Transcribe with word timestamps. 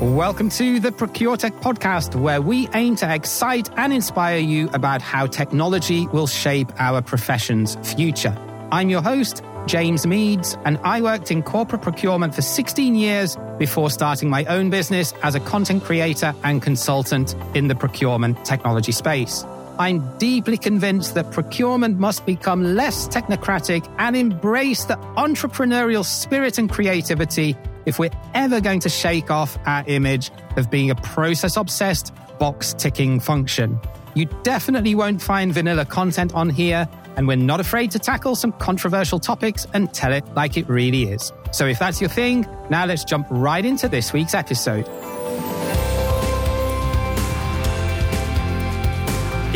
Welcome 0.00 0.48
to 0.50 0.78
the 0.78 0.92
ProcureTech 0.92 1.60
podcast, 1.60 2.14
where 2.14 2.40
we 2.40 2.68
aim 2.72 2.94
to 2.96 3.12
excite 3.12 3.68
and 3.76 3.92
inspire 3.92 4.38
you 4.38 4.70
about 4.72 5.02
how 5.02 5.26
technology 5.26 6.06
will 6.06 6.28
shape 6.28 6.68
our 6.78 7.02
profession's 7.02 7.74
future. 7.94 8.32
I'm 8.70 8.90
your 8.90 9.02
host, 9.02 9.42
James 9.66 10.06
Meads, 10.06 10.56
and 10.64 10.78
I 10.84 11.02
worked 11.02 11.32
in 11.32 11.42
corporate 11.42 11.82
procurement 11.82 12.32
for 12.32 12.42
16 12.42 12.94
years 12.94 13.36
before 13.58 13.90
starting 13.90 14.30
my 14.30 14.44
own 14.44 14.70
business 14.70 15.14
as 15.24 15.34
a 15.34 15.40
content 15.40 15.82
creator 15.82 16.32
and 16.44 16.62
consultant 16.62 17.34
in 17.56 17.66
the 17.66 17.74
procurement 17.74 18.44
technology 18.44 18.92
space. 18.92 19.44
I'm 19.80 20.16
deeply 20.18 20.58
convinced 20.58 21.14
that 21.14 21.32
procurement 21.32 21.98
must 21.98 22.24
become 22.24 22.76
less 22.76 23.08
technocratic 23.08 23.92
and 23.98 24.16
embrace 24.16 24.84
the 24.84 24.94
entrepreneurial 25.16 26.04
spirit 26.04 26.56
and 26.56 26.70
creativity 26.70 27.56
if 27.88 27.98
we're 27.98 28.10
ever 28.34 28.60
going 28.60 28.80
to 28.80 28.88
shake 28.88 29.30
off 29.30 29.58
our 29.66 29.82
image 29.86 30.30
of 30.56 30.70
being 30.70 30.90
a 30.90 30.94
process 30.96 31.56
obsessed, 31.56 32.12
box 32.38 32.74
ticking 32.74 33.18
function. 33.18 33.80
You 34.14 34.26
definitely 34.42 34.94
won't 34.94 35.22
find 35.22 35.52
vanilla 35.52 35.84
content 35.84 36.34
on 36.34 36.50
here, 36.50 36.88
and 37.16 37.26
we're 37.26 37.36
not 37.36 37.60
afraid 37.60 37.90
to 37.92 37.98
tackle 37.98 38.36
some 38.36 38.52
controversial 38.52 39.18
topics 39.18 39.66
and 39.72 39.92
tell 39.92 40.12
it 40.12 40.24
like 40.34 40.56
it 40.56 40.68
really 40.68 41.04
is. 41.04 41.32
So 41.50 41.66
if 41.66 41.78
that's 41.78 42.00
your 42.00 42.10
thing, 42.10 42.46
now 42.68 42.84
let's 42.84 43.04
jump 43.04 43.26
right 43.30 43.64
into 43.64 43.88
this 43.88 44.12
week's 44.12 44.34
episode. 44.34 44.86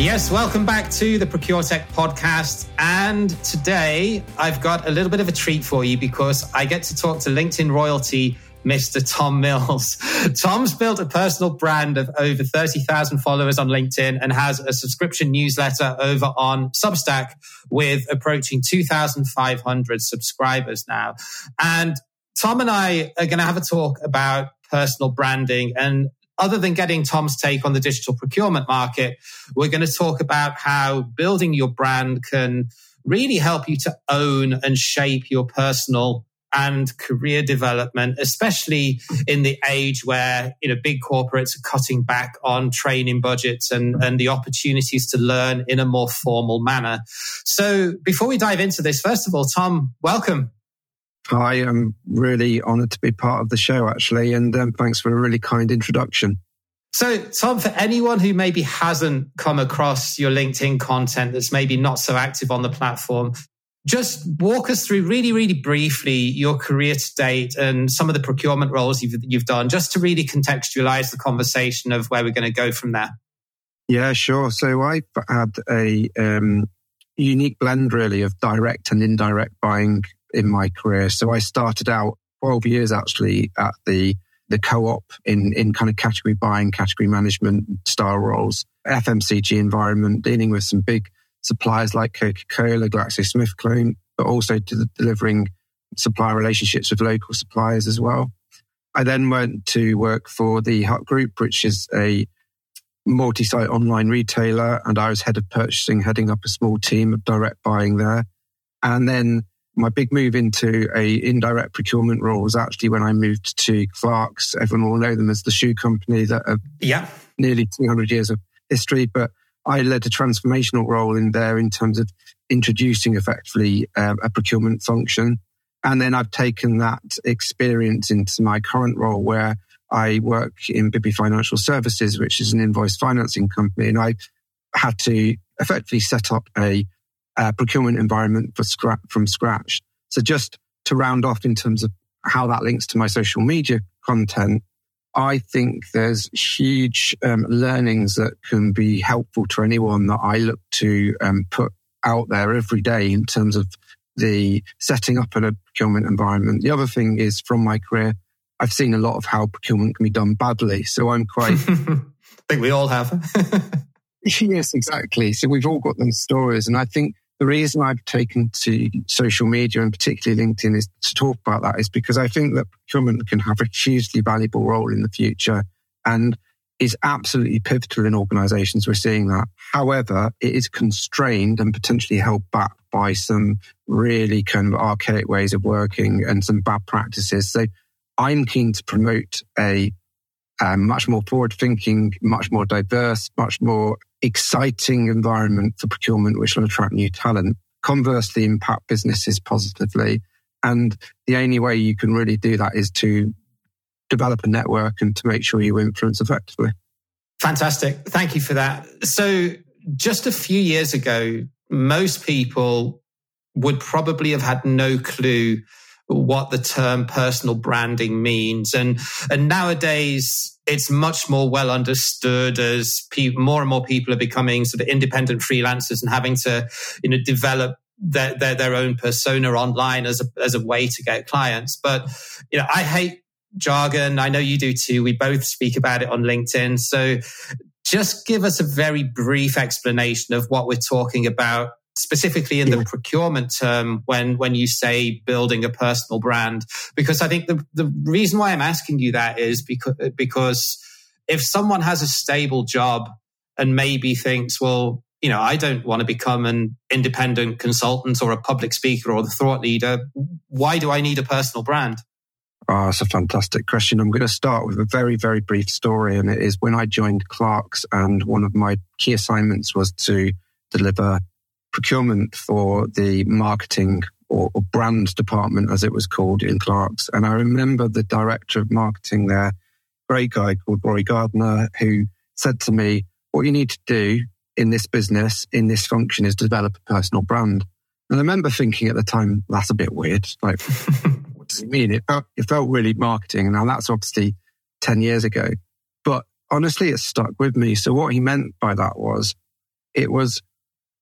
Yes, 0.02 0.33
welcome 0.33 0.66
back 0.66 0.91
to 0.95 1.16
the 1.16 1.27
ProcureTech 1.27 1.87
podcast. 1.92 2.66
And 2.80 3.30
today 3.45 4.25
I've 4.37 4.61
got 4.61 4.88
a 4.88 4.91
little 4.91 5.09
bit 5.09 5.20
of 5.20 5.28
a 5.28 5.33
treat 5.33 5.62
for 5.62 5.84
you 5.84 5.97
because 5.97 6.52
I 6.52 6.65
get 6.65 6.83
to 6.83 6.97
talk 6.97 7.20
to 7.20 7.30
LinkedIn 7.30 7.70
royalty 7.70 8.37
Mr. 8.65 9.01
Tom 9.09 9.41
Mills. 9.41 9.98
Tom's 10.42 10.75
built 10.75 10.98
a 10.98 11.06
personal 11.06 11.55
brand 11.55 11.98
of 11.98 12.11
over 12.19 12.42
30,000 12.42 13.19
followers 13.19 13.61
on 13.61 13.69
LinkedIn 13.69 14.19
and 14.20 14.33
has 14.33 14.59
a 14.59 14.72
subscription 14.72 15.31
newsletter 15.31 15.97
over 16.00 16.33
on 16.37 16.70
Substack 16.70 17.34
with 17.70 18.05
approaching 18.11 18.61
2,500 18.69 20.03
subscribers 20.03 20.84
now. 20.89 21.14
And 21.61 21.94
Tom 22.37 22.61
and 22.61 22.69
I 22.69 23.12
are 23.16 23.27
going 23.27 23.39
to 23.39 23.44
have 23.44 23.56
a 23.56 23.61
talk 23.61 24.00
about 24.03 24.48
personal 24.69 25.12
branding 25.12 25.75
and 25.77 26.09
other 26.43 26.59
than 26.59 26.75
getting 26.75 27.05
Tom's 27.05 27.37
take 27.37 27.65
on 27.65 27.73
the 27.73 27.79
digital 27.79 28.17
procurement 28.17 28.67
market, 28.67 29.17
we're 29.55 29.69
going 29.69 29.87
to 29.87 29.93
talk 29.93 30.21
about 30.21 30.59
how 30.59 31.03
building 31.03 31.55
your 31.55 31.69
brand 31.69 32.25
can 32.29 32.69
really 33.05 33.37
help 33.37 33.69
you 33.69 33.77
to 33.77 33.97
own 34.09 34.53
and 34.53 34.77
shape 34.77 35.31
your 35.31 35.47
personal 35.47 36.27
and 36.53 36.99
career 36.99 37.43
development, 37.43 38.19
especially 38.19 39.01
in 39.27 39.43
the 39.43 39.59
age 39.71 40.05
where 40.05 40.55
you 40.61 40.69
know 40.69 40.75
big 40.83 41.01
corporates 41.01 41.57
are 41.57 41.62
cutting 41.65 42.03
back 42.03 42.34
on 42.43 42.71
training 42.71 43.21
budgets 43.21 43.71
and, 43.71 44.03
and 44.03 44.19
the 44.19 44.29
opportunities 44.29 45.09
to 45.11 45.19
learn 45.19 45.65
in 45.69 45.79
a 45.79 45.87
more 45.87 46.09
formal 46.09 46.61
manner. 46.61 46.99
So 47.45 47.95
before 48.03 48.27
we 48.27 48.37
dive 48.37 48.61
into 48.61 48.83
this, 48.83 49.01
first 49.01 49.29
of 49.29 49.34
all, 49.34 49.45
Tom, 49.45 49.95
welcome. 50.03 50.51
I 51.31 51.55
am 51.55 51.95
really 52.06 52.61
honored 52.62 52.91
to 52.92 53.01
be 53.01 53.12
part 53.12 53.42
of 53.42 53.48
the 53.48 53.56
show, 53.56 53.89
actually, 53.89 54.33
and 54.33 54.55
um, 54.56 54.73
thanks 54.73 55.01
for 55.01 55.11
a 55.11 55.20
really 55.20 55.39
kind 55.39 55.70
introduction. 55.70 56.39
So, 56.95 57.25
Tom, 57.25 57.59
for 57.59 57.70
anyone 57.70 58.19
who 58.19 58.34
maybe 58.34 58.62
hasn't 58.62 59.28
come 59.39 59.59
across 59.59 60.19
your 60.19 60.31
LinkedIn 60.31 60.78
content 60.78 61.33
that's 61.33 61.53
maybe 61.53 61.77
not 61.77 61.98
so 61.98 62.17
active 62.17 62.50
on 62.50 62.62
the 62.62 62.69
platform, 62.69 63.33
just 63.87 64.28
walk 64.39 64.69
us 64.69 64.87
through 64.87 65.03
really, 65.03 65.33
really 65.33 65.55
briefly 65.55 66.12
your 66.12 66.56
career 66.56 66.95
to 66.95 67.15
date 67.17 67.56
and 67.56 67.91
some 67.91 68.09
of 68.09 68.15
the 68.15 68.20
procurement 68.20 68.70
roles 68.70 69.03
you've, 69.03 69.15
you've 69.23 69.47
done, 69.47 69.69
just 69.69 69.93
to 69.93 70.00
really 70.00 70.25
contextualize 70.25 71.11
the 71.11 71.17
conversation 71.17 71.93
of 71.93 72.06
where 72.06 72.23
we're 72.23 72.31
going 72.31 72.45
to 72.45 72.53
go 72.53 72.70
from 72.73 72.93
there. 72.93 73.11
Yeah, 73.89 74.12
sure. 74.12 74.50
So 74.50 74.83
I've 74.83 75.03
had 75.28 75.56
a 75.69 76.09
um, 76.19 76.67
unique 77.17 77.59
blend, 77.59 77.93
really, 77.93 78.22
of 78.22 78.39
direct 78.39 78.93
and 78.93 79.03
indirect 79.03 79.54
buying 79.60 80.03
in 80.32 80.48
my 80.48 80.69
career. 80.69 81.10
So 81.10 81.31
I 81.31 81.38
started 81.38 81.88
out 81.88 82.19
12 82.43 82.66
years 82.66 82.93
actually 82.93 83.50
at 83.59 83.75
the 83.87 84.16
the 84.48 84.59
co-op 84.59 85.04
in 85.25 85.53
in 85.54 85.72
kind 85.72 85.88
of 85.88 85.97
category 85.97 86.34
buying, 86.34 86.70
category 86.70 87.09
management 87.09 87.65
style 87.87 88.19
roles, 88.19 88.65
FMCG 88.87 89.59
environment, 89.59 90.22
dealing 90.22 90.50
with 90.50 90.65
some 90.65 90.81
big 90.81 91.09
suppliers 91.42 91.94
like 91.94 92.12
Coca-Cola, 92.12 92.88
GlaxoSmithKline, 92.88 93.97
but 94.16 94.26
also 94.26 94.59
delivering 94.59 95.48
supplier 95.97 96.37
relationships 96.37 96.91
with 96.91 97.00
local 97.00 97.34
suppliers 97.34 97.87
as 97.87 98.00
well. 98.00 98.32
I 98.94 99.04
then 99.04 99.31
went 99.31 99.66
to 99.66 99.94
work 99.94 100.28
for 100.28 100.60
the 100.60 100.82
Hut 100.82 101.04
Group, 101.04 101.41
which 101.41 101.65
is 101.65 101.88
a 101.94 102.26
multi-site 103.06 103.69
online 103.69 104.09
retailer, 104.09 104.81
and 104.84 104.98
I 104.98 105.09
was 105.09 105.22
head 105.22 105.37
of 105.37 105.48
purchasing, 105.48 106.03
heading 106.03 106.31
up 106.31 106.41
a 106.44 106.48
small 106.48 106.78
team 106.78 107.15
of 107.15 107.25
direct 107.25 107.62
buying 107.62 107.97
there. 107.97 108.26
And 108.82 109.09
then 109.09 109.42
my 109.75 109.88
big 109.88 110.12
move 110.12 110.34
into 110.34 110.88
a 110.94 111.22
indirect 111.22 111.72
procurement 111.72 112.22
role 112.22 112.43
was 112.43 112.56
actually 112.56 112.91
when 112.91 113.03
I 113.03 113.12
moved 113.12 113.56
to 113.65 113.87
Clarks. 113.93 114.55
Everyone 114.55 114.91
will 114.91 114.99
know 114.99 115.15
them 115.15 115.31
as 115.31 115.43
the 115.43 115.50
shoe 115.50 115.75
company 115.75 116.25
that 116.27 116.43
have 116.47 116.60
yeah. 116.81 117.09
nearly 117.38 117.66
200 117.66 118.10
years 118.10 118.31
of 118.31 118.38
history. 118.69 119.06
But 119.06 119.31
I 119.65 119.83
led 119.83 120.05
a 120.06 120.10
transformational 120.10 120.87
role 120.87 121.16
in 121.16 121.33
there 121.33 121.56
in 121.56 121.71
terms 121.71 121.99
of 121.99 122.10
introducing 122.50 123.16
effectively 123.16 123.88
uh, 123.97 124.15
a 124.22 124.28
procurement 124.28 124.83
function. 124.83 125.38
And 125.84 126.00
then 126.00 126.15
I've 126.15 126.31
taken 126.31 126.78
that 126.78 127.03
experience 127.25 128.10
into 128.10 128.43
my 128.43 128.60
current 128.60 128.99
role 128.99 129.22
where 129.22 129.56
I 129.91 130.21
work 130.21 130.54
in 130.69 130.91
Bibby 130.91 131.12
Financial 131.12 131.56
Services, 131.56 132.19
which 132.19 132.41
is 132.41 132.53
an 132.53 132.60
invoice 132.60 132.97
financing 132.97 133.49
company. 133.49 133.89
And 133.89 133.99
I 133.99 134.15
had 134.75 134.99
to 135.00 135.37
effectively 135.60 136.00
set 136.00 136.31
up 136.31 136.49
a 136.56 136.87
uh, 137.37 137.53
procurement 137.53 137.98
environment 137.98 138.54
for 138.54 138.62
scra- 138.62 138.98
from 139.09 139.26
scratch. 139.26 139.81
So 140.09 140.20
just 140.20 140.59
to 140.87 140.97
round 140.97 141.25
off 141.25 141.44
in 141.44 141.54
terms 141.54 141.82
of 141.82 141.91
how 142.25 142.47
that 142.48 142.62
links 142.62 142.87
to 142.88 142.98
my 142.98 143.06
social 143.06 143.43
media 143.43 143.81
content, 144.04 144.62
I 145.15 145.38
think 145.38 145.84
there's 145.92 146.28
huge 146.32 147.15
um, 147.25 147.44
learnings 147.48 148.15
that 148.15 148.34
can 148.48 148.72
be 148.72 149.00
helpful 149.00 149.47
to 149.48 149.62
anyone 149.62 150.06
that 150.06 150.21
I 150.22 150.38
look 150.38 150.60
to 150.72 151.15
um, 151.21 151.44
put 151.50 151.72
out 152.04 152.28
there 152.28 152.54
every 152.54 152.81
day 152.81 153.12
in 153.12 153.25
terms 153.25 153.56
of 153.56 153.66
the 154.16 154.62
setting 154.78 155.19
up 155.19 155.37
in 155.37 155.44
a 155.44 155.53
procurement 155.53 156.06
environment. 156.06 156.62
The 156.62 156.71
other 156.71 156.87
thing 156.87 157.19
is 157.19 157.41
from 157.41 157.62
my 157.62 157.78
career, 157.78 158.15
I've 158.60 158.72
seen 158.72 158.94
a 158.94 158.98
lot 158.98 159.16
of 159.16 159.25
how 159.25 159.47
procurement 159.47 159.97
can 159.97 160.04
be 160.04 160.10
done 160.10 160.34
badly. 160.34 160.84
So 160.84 161.10
I'm 161.10 161.26
quite. 161.26 161.59
I 161.69 161.76
think 162.48 162.62
we 162.62 162.71
all 162.71 162.88
have. 162.88 163.12
yes, 164.25 164.75
exactly. 164.75 165.32
So 165.32 165.48
we've 165.48 165.66
all 165.66 165.81
got 165.81 165.98
those 165.98 166.21
stories. 166.21 166.69
And 166.69 166.76
I 166.76 166.84
think 166.84 167.16
the 167.41 167.47
reason 167.47 167.82
I've 167.82 168.04
taken 168.04 168.50
to 168.62 168.91
social 169.06 169.47
media 169.47 169.82
and 169.82 169.93
particularly 169.93 170.43
LinkedIn 170.43 170.76
is 170.76 170.88
to 171.03 171.15
talk 171.15 171.38
about 171.44 171.62
that 171.62 171.81
is 171.81 171.88
because 171.88 172.16
I 172.16 172.28
think 172.28 172.54
that 172.54 172.70
procurement 172.70 173.28
can 173.28 173.41
have 173.41 173.60
a 173.60 173.66
hugely 173.72 174.20
valuable 174.20 174.65
role 174.65 174.93
in 174.93 175.03
the 175.03 175.09
future 175.09 175.65
and 176.04 176.37
is 176.78 176.97
absolutely 177.03 177.60
pivotal 177.60 178.06
in 178.06 178.15
organizations. 178.15 178.87
We're 178.87 178.94
seeing 178.94 179.28
that. 179.28 179.47
However, 179.72 180.32
it 180.41 180.54
is 180.54 180.69
constrained 180.69 181.60
and 181.60 181.72
potentially 181.72 182.19
held 182.19 182.42
back 182.50 182.72
by 182.91 183.12
some 183.12 183.59
really 183.87 184.42
kind 184.42 184.69
of 184.69 184.75
archaic 184.75 185.28
ways 185.28 185.53
of 185.53 185.65
working 185.65 186.25
and 186.26 186.44
some 186.44 186.60
bad 186.60 186.84
practices. 186.87 187.50
So 187.50 187.66
I'm 188.19 188.44
keen 188.44 188.72
to 188.72 188.84
promote 188.84 189.42
a, 189.59 189.92
much 190.76 191.09
more 191.09 191.22
forward 191.26 191.53
thinking, 191.53 192.15
much 192.22 192.53
more 192.53 192.65
diverse, 192.65 193.31
much 193.37 193.60
more 193.60 193.97
exciting 194.22 195.09
environment 195.09 195.75
for 195.78 195.88
procurement, 195.88 196.38
which 196.38 196.56
will 196.56 196.65
attract 196.65 196.93
new 196.93 197.10
talent. 197.10 197.56
Conversely, 197.83 198.44
impact 198.44 198.87
businesses 198.88 199.41
positively. 199.41 200.21
And 200.62 200.97
the 201.27 201.37
only 201.37 201.59
way 201.59 201.75
you 201.77 201.97
can 201.97 202.15
really 202.15 202.37
do 202.37 202.56
that 202.56 202.75
is 202.75 202.91
to 202.93 203.34
develop 204.09 204.44
a 204.44 204.47
network 204.47 205.00
and 205.00 205.16
to 205.16 205.27
make 205.27 205.45
sure 205.45 205.60
you 205.60 205.78
influence 205.78 206.21
effectively. 206.21 206.71
Fantastic. 207.41 207.97
Thank 208.07 208.34
you 208.34 208.41
for 208.41 208.54
that. 208.54 208.86
So, 209.04 209.51
just 209.97 210.28
a 210.28 210.33
few 210.33 210.60
years 210.60 210.95
ago, 210.95 211.45
most 211.69 212.24
people 212.24 213.03
would 213.57 213.80
probably 213.80 214.30
have 214.30 214.42
had 214.42 214.65
no 214.65 214.98
clue 214.98 215.59
what 216.14 216.50
the 216.50 216.59
term 216.59 217.06
personal 217.06 217.54
branding 217.54 218.22
means. 218.22 218.74
And, 218.74 218.98
and 219.30 219.48
nowadays, 219.48 220.59
it's 220.66 220.91
much 220.91 221.28
more 221.28 221.50
well 221.50 221.70
understood 221.70 222.59
as 222.59 223.06
pe- 223.10 223.30
more 223.30 223.60
and 223.60 223.68
more 223.68 223.84
people 223.84 224.14
are 224.14 224.18
becoming 224.18 224.64
sort 224.64 224.80
of 224.80 224.88
independent 224.88 225.41
freelancers 225.41 226.03
and 226.03 226.10
having 226.10 226.36
to, 226.36 226.68
you 227.03 227.10
know, 227.10 227.18
develop 227.24 227.76
their, 227.98 228.36
their, 228.36 228.54
their 228.54 228.74
own 228.74 228.94
persona 228.94 229.50
online 229.53 230.06
as 230.06 230.20
a, 230.20 230.42
as 230.42 230.54
a 230.54 230.64
way 230.64 230.88
to 230.88 231.03
get 231.03 231.26
clients. 231.26 231.76
But, 231.76 232.09
you 232.50 232.59
know, 232.59 232.66
I 232.72 232.82
hate 232.82 233.22
jargon. 233.56 234.18
I 234.18 234.28
know 234.28 234.38
you 234.38 234.59
do 234.59 234.72
too. 234.72 235.03
We 235.03 235.12
both 235.12 235.44
speak 235.44 235.76
about 235.76 236.03
it 236.03 236.09
on 236.09 236.22
LinkedIn. 236.22 236.78
So 236.78 237.18
just 237.84 238.26
give 238.26 238.44
us 238.44 238.60
a 238.60 238.64
very 238.64 239.03
brief 239.03 239.59
explanation 239.59 240.34
of 240.34 240.47
what 240.48 240.66
we're 240.66 240.76
talking 240.76 241.26
about 241.26 241.70
specifically 241.97 242.60
in 242.60 242.71
the 242.71 242.84
procurement 242.84 243.53
term 243.54 244.03
when 244.06 244.39
when 244.39 244.54
you 244.54 244.66
say 244.66 245.22
building 245.27 245.65
a 245.65 245.68
personal 245.68 246.18
brand 246.18 246.65
because 246.94 247.21
i 247.21 247.28
think 247.28 247.47
the, 247.47 247.65
the 247.74 247.92
reason 248.04 248.39
why 248.39 248.50
i'm 248.50 248.62
asking 248.62 248.98
you 248.98 249.12
that 249.12 249.39
is 249.39 249.62
because 249.62 249.94
because 250.16 250.78
if 251.28 251.42
someone 251.42 251.83
has 251.83 252.00
a 252.03 252.06
stable 252.06 252.65
job 252.65 253.10
and 253.59 253.77
maybe 253.77 254.15
thinks 254.15 254.59
well 254.60 255.04
you 255.21 255.28
know 255.28 255.41
i 255.41 255.54
don't 255.54 255.84
want 255.84 256.00
to 256.00 256.06
become 256.06 256.47
an 256.47 256.76
independent 256.90 257.59
consultant 257.59 258.23
or 258.23 258.33
a 258.33 258.40
public 258.40 258.73
speaker 258.73 259.12
or 259.12 259.23
the 259.23 259.35
thought 259.38 259.61
leader 259.61 259.99
why 260.49 260.78
do 260.78 260.90
i 260.90 261.02
need 261.02 261.18
a 261.18 261.23
personal 261.23 261.62
brand 261.62 261.99
ah, 262.68 262.87
Oh, 262.87 262.88
it's 262.88 263.02
a 263.02 263.06
fantastic 263.06 263.66
question. 263.66 264.00
I'm 264.00 264.11
going 264.11 264.21
to 264.21 264.28
start 264.28 264.66
with 264.66 264.78
a 264.78 264.87
very, 264.88 265.16
very 265.16 265.40
brief 265.40 265.68
story. 265.68 266.16
And 266.16 266.30
it 266.30 266.40
is 266.40 266.56
when 266.61 266.76
I 266.76 266.87
joined 266.87 267.28
Clarks, 267.28 267.85
and 267.90 268.23
one 268.23 268.45
of 268.45 268.54
my 268.54 268.76
key 268.99 269.12
assignments 269.12 269.75
was 269.75 269.90
to 270.06 270.33
deliver 270.71 271.18
procurement 271.73 272.35
for 272.35 272.87
the 272.87 273.25
marketing 273.25 274.02
or, 274.28 274.50
or, 274.54 274.62
brand 274.62 275.14
department, 275.14 275.71
as 275.71 275.85
it 275.85 275.92
was 275.92 276.07
called 276.07 276.42
in 276.42 276.59
Clarks. 276.59 277.11
And 277.12 277.26
I 277.26 277.33
remember 277.33 277.88
the 277.88 278.02
director 278.02 278.61
of 278.61 278.71
marketing 278.71 279.26
there, 279.26 279.52
great 280.09 280.30
guy 280.30 280.54
called 280.54 280.80
Rory 280.83 281.02
Gardner, 281.02 281.69
who 281.78 282.07
said 282.35 282.61
to 282.61 282.73
me, 282.73 283.04
What 283.33 283.42
you 283.42 283.52
need 283.52 283.71
to 283.71 283.78
do 283.87 284.21
in 284.57 284.71
this 284.71 284.87
business, 284.87 285.47
in 285.52 285.66
this 285.66 285.87
function, 285.87 286.25
is 286.25 286.35
develop 286.35 286.76
a 286.76 286.92
personal 286.92 287.23
brand. 287.23 287.64
And 288.09 288.19
I 288.19 288.23
remember 288.23 288.50
thinking 288.50 288.88
at 288.88 288.97
the 288.97 289.02
time, 289.02 289.45
that's 289.49 289.71
a 289.71 289.75
bit 289.75 289.92
weird. 289.92 290.26
Like, 290.42 290.61
what 291.35 291.49
does 291.49 291.62
it 291.62 291.69
mean? 291.69 291.92
It 291.92 292.04
felt, 292.07 292.25
it 292.37 292.49
felt 292.49 292.71
really 292.71 292.95
marketing. 292.95 293.47
And 293.47 293.54
now, 293.54 293.66
that's 293.66 293.90
obviously 293.90 294.35
10 294.80 295.02
years 295.02 295.25
ago. 295.25 295.49
But 296.04 296.25
honestly, 296.50 296.88
it 296.88 296.99
stuck 296.99 297.33
with 297.38 297.57
me. 297.57 297.75
So, 297.75 297.92
what 297.92 298.12
he 298.12 298.21
meant 298.21 298.54
by 298.61 298.75
that 298.75 298.99
was, 298.99 299.35
it 299.95 300.11
was 300.11 300.42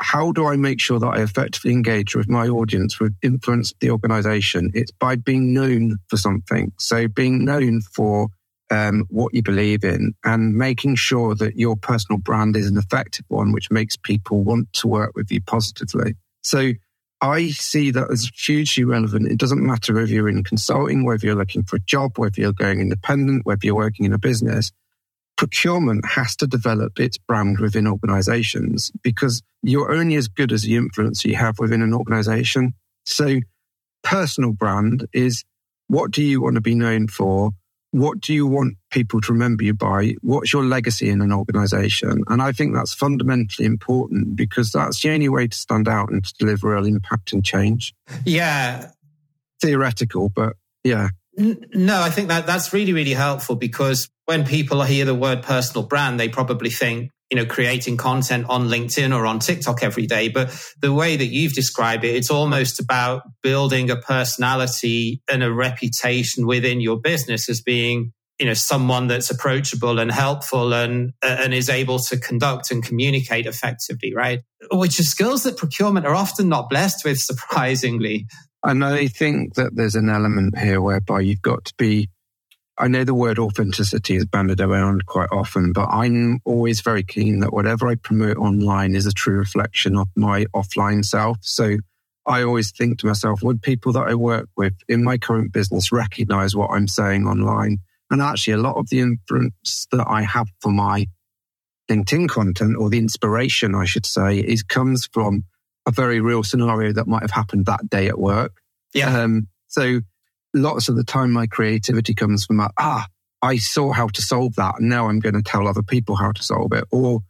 how 0.00 0.32
do 0.32 0.46
I 0.46 0.56
make 0.56 0.80
sure 0.80 0.98
that 0.98 1.06
I 1.06 1.22
effectively 1.22 1.72
engage 1.72 2.16
with 2.16 2.28
my 2.28 2.48
audience 2.48 2.98
with 2.98 3.14
influence 3.22 3.72
the 3.80 3.90
organization? 3.90 4.70
It's 4.74 4.90
by 4.92 5.16
being 5.16 5.52
known 5.52 5.98
for 6.08 6.16
something. 6.16 6.72
So 6.78 7.06
being 7.06 7.44
known 7.44 7.82
for 7.82 8.28
um, 8.70 9.04
what 9.10 9.34
you 9.34 9.42
believe 9.42 9.84
in 9.84 10.14
and 10.24 10.54
making 10.54 10.94
sure 10.94 11.34
that 11.34 11.56
your 11.56 11.76
personal 11.76 12.18
brand 12.18 12.56
is 12.56 12.66
an 12.66 12.78
effective 12.78 13.26
one, 13.28 13.52
which 13.52 13.70
makes 13.70 13.96
people 13.96 14.42
want 14.42 14.72
to 14.74 14.88
work 14.88 15.12
with 15.14 15.30
you 15.30 15.42
positively. 15.42 16.14
So 16.42 16.72
I 17.20 17.48
see 17.48 17.90
that 17.90 18.10
as 18.10 18.30
hugely 18.34 18.84
relevant. 18.84 19.30
It 19.30 19.38
doesn't 19.38 19.64
matter 19.64 19.92
whether 19.92 20.06
you're 20.06 20.30
in 20.30 20.44
consulting, 20.44 21.04
whether 21.04 21.26
you're 21.26 21.34
looking 21.34 21.64
for 21.64 21.76
a 21.76 21.80
job, 21.80 22.18
whether 22.18 22.40
you're 22.40 22.52
going 22.52 22.80
independent, 22.80 23.44
whether 23.44 23.60
you're 23.64 23.74
working 23.74 24.06
in 24.06 24.14
a 24.14 24.18
business 24.18 24.72
procurement 25.40 26.04
has 26.04 26.36
to 26.36 26.46
develop 26.46 27.00
its 27.00 27.16
brand 27.16 27.60
within 27.60 27.86
organizations 27.86 28.92
because 29.02 29.42
you're 29.62 29.90
only 29.90 30.14
as 30.16 30.28
good 30.28 30.52
as 30.52 30.64
the 30.64 30.76
influence 30.76 31.24
you 31.24 31.34
have 31.34 31.58
within 31.58 31.80
an 31.80 31.94
organization. 31.94 32.74
So 33.06 33.40
personal 34.02 34.52
brand 34.52 35.06
is 35.14 35.42
what 35.86 36.10
do 36.10 36.22
you 36.22 36.42
want 36.42 36.56
to 36.56 36.60
be 36.60 36.74
known 36.74 37.08
for? 37.08 37.52
What 37.90 38.20
do 38.20 38.34
you 38.34 38.46
want 38.46 38.74
people 38.90 39.22
to 39.22 39.32
remember 39.32 39.64
you 39.64 39.72
by? 39.72 40.16
What's 40.20 40.52
your 40.52 40.62
legacy 40.62 41.08
in 41.08 41.22
an 41.22 41.32
organization? 41.32 42.22
And 42.28 42.42
I 42.42 42.52
think 42.52 42.74
that's 42.74 42.92
fundamentally 42.92 43.64
important 43.64 44.36
because 44.36 44.72
that's 44.72 45.00
the 45.00 45.10
only 45.10 45.30
way 45.30 45.46
to 45.46 45.56
stand 45.56 45.88
out 45.88 46.10
and 46.10 46.22
to 46.22 46.34
deliver 46.38 46.68
real 46.68 46.84
impact 46.84 47.32
and 47.32 47.42
change. 47.42 47.94
Yeah. 48.26 48.90
Theoretical, 49.62 50.28
but 50.28 50.56
yeah. 50.84 51.08
No, 51.36 52.00
I 52.00 52.10
think 52.10 52.28
that 52.28 52.46
that's 52.46 52.72
really, 52.72 52.92
really 52.92 53.14
helpful 53.14 53.56
because 53.56 54.08
when 54.26 54.44
people 54.44 54.82
hear 54.82 55.04
the 55.04 55.14
word 55.14 55.42
personal 55.42 55.86
brand, 55.86 56.18
they 56.18 56.28
probably 56.28 56.70
think, 56.70 57.10
you 57.30 57.36
know, 57.36 57.46
creating 57.46 57.96
content 57.96 58.46
on 58.48 58.68
LinkedIn 58.68 59.16
or 59.16 59.26
on 59.26 59.38
TikTok 59.38 59.82
every 59.82 60.06
day. 60.06 60.28
But 60.28 60.56
the 60.80 60.92
way 60.92 61.16
that 61.16 61.26
you've 61.26 61.52
described 61.52 62.04
it, 62.04 62.16
it's 62.16 62.30
almost 62.30 62.80
about 62.80 63.22
building 63.42 63.90
a 63.90 63.96
personality 63.96 65.22
and 65.30 65.42
a 65.42 65.52
reputation 65.52 66.46
within 66.46 66.80
your 66.80 67.00
business 67.00 67.48
as 67.48 67.60
being, 67.60 68.12
you 68.40 68.46
know, 68.46 68.54
someone 68.54 69.06
that's 69.06 69.30
approachable 69.30 70.00
and 70.00 70.10
helpful 70.10 70.72
and, 70.72 71.12
and 71.22 71.54
is 71.54 71.68
able 71.68 72.00
to 72.00 72.18
conduct 72.18 72.72
and 72.72 72.82
communicate 72.82 73.46
effectively, 73.46 74.12
right? 74.12 74.40
Which 74.72 74.98
are 74.98 75.04
skills 75.04 75.44
that 75.44 75.56
procurement 75.56 76.06
are 76.06 76.14
often 76.14 76.48
not 76.48 76.68
blessed 76.68 77.04
with, 77.04 77.18
surprisingly. 77.20 78.26
And 78.62 78.84
I 78.84 79.06
think 79.06 79.54
that 79.54 79.74
there's 79.74 79.94
an 79.94 80.10
element 80.10 80.58
here 80.58 80.80
whereby 80.80 81.20
you've 81.20 81.42
got 81.42 81.64
to 81.66 81.74
be 81.76 82.08
I 82.80 82.88
know 82.88 83.04
the 83.04 83.12
word 83.12 83.38
authenticity 83.38 84.16
is 84.16 84.24
banded 84.24 84.62
around 84.62 85.04
quite 85.04 85.28
often, 85.30 85.74
but 85.74 85.88
I'm 85.90 86.40
always 86.46 86.80
very 86.80 87.02
keen 87.02 87.40
that 87.40 87.52
whatever 87.52 87.86
I 87.88 87.96
promote 87.96 88.38
online 88.38 88.94
is 88.94 89.04
a 89.04 89.12
true 89.12 89.36
reflection 89.36 89.98
of 89.98 90.08
my 90.16 90.46
offline 90.54 91.04
self. 91.04 91.36
So 91.42 91.76
I 92.26 92.42
always 92.42 92.72
think 92.72 92.98
to 93.00 93.06
myself, 93.06 93.42
would 93.42 93.60
people 93.60 93.92
that 93.92 94.08
I 94.08 94.14
work 94.14 94.48
with 94.56 94.72
in 94.88 95.04
my 95.04 95.18
current 95.18 95.52
business 95.52 95.92
recognize 95.92 96.56
what 96.56 96.70
I'm 96.70 96.88
saying 96.88 97.26
online? 97.26 97.80
And 98.10 98.22
actually, 98.22 98.54
a 98.54 98.58
lot 98.58 98.76
of 98.76 98.88
the 98.88 99.00
influence 99.00 99.86
that 99.92 100.06
I 100.08 100.22
have 100.22 100.48
for 100.60 100.72
my 100.72 101.06
LinkedIn 101.90 102.30
content 102.30 102.76
or 102.78 102.88
the 102.88 102.98
inspiration, 102.98 103.74
I 103.74 103.84
should 103.84 104.06
say, 104.06 104.38
is 104.38 104.62
comes 104.62 105.06
from 105.12 105.44
a 105.86 105.90
very 105.90 106.20
real 106.20 106.42
scenario 106.42 106.92
that 106.92 107.06
might 107.06 107.22
have 107.22 107.30
happened 107.30 107.66
that 107.66 107.88
day 107.88 108.08
at 108.08 108.18
work. 108.18 108.52
Yeah. 108.94 109.22
Um, 109.22 109.48
so 109.68 110.00
lots 110.54 110.88
of 110.88 110.96
the 110.96 111.04
time 111.04 111.32
my 111.32 111.46
creativity 111.46 112.14
comes 112.14 112.44
from 112.44 112.60
ah, 112.78 113.06
I 113.42 113.56
saw 113.56 113.92
how 113.92 114.08
to 114.08 114.22
solve 114.22 114.56
that. 114.56 114.80
And 114.80 114.88
now 114.88 115.08
I'm 115.08 115.20
going 115.20 115.34
to 115.34 115.42
tell 115.42 115.66
other 115.66 115.82
people 115.82 116.16
how 116.16 116.32
to 116.32 116.42
solve 116.42 116.72
it. 116.72 116.84
Or 116.90 117.20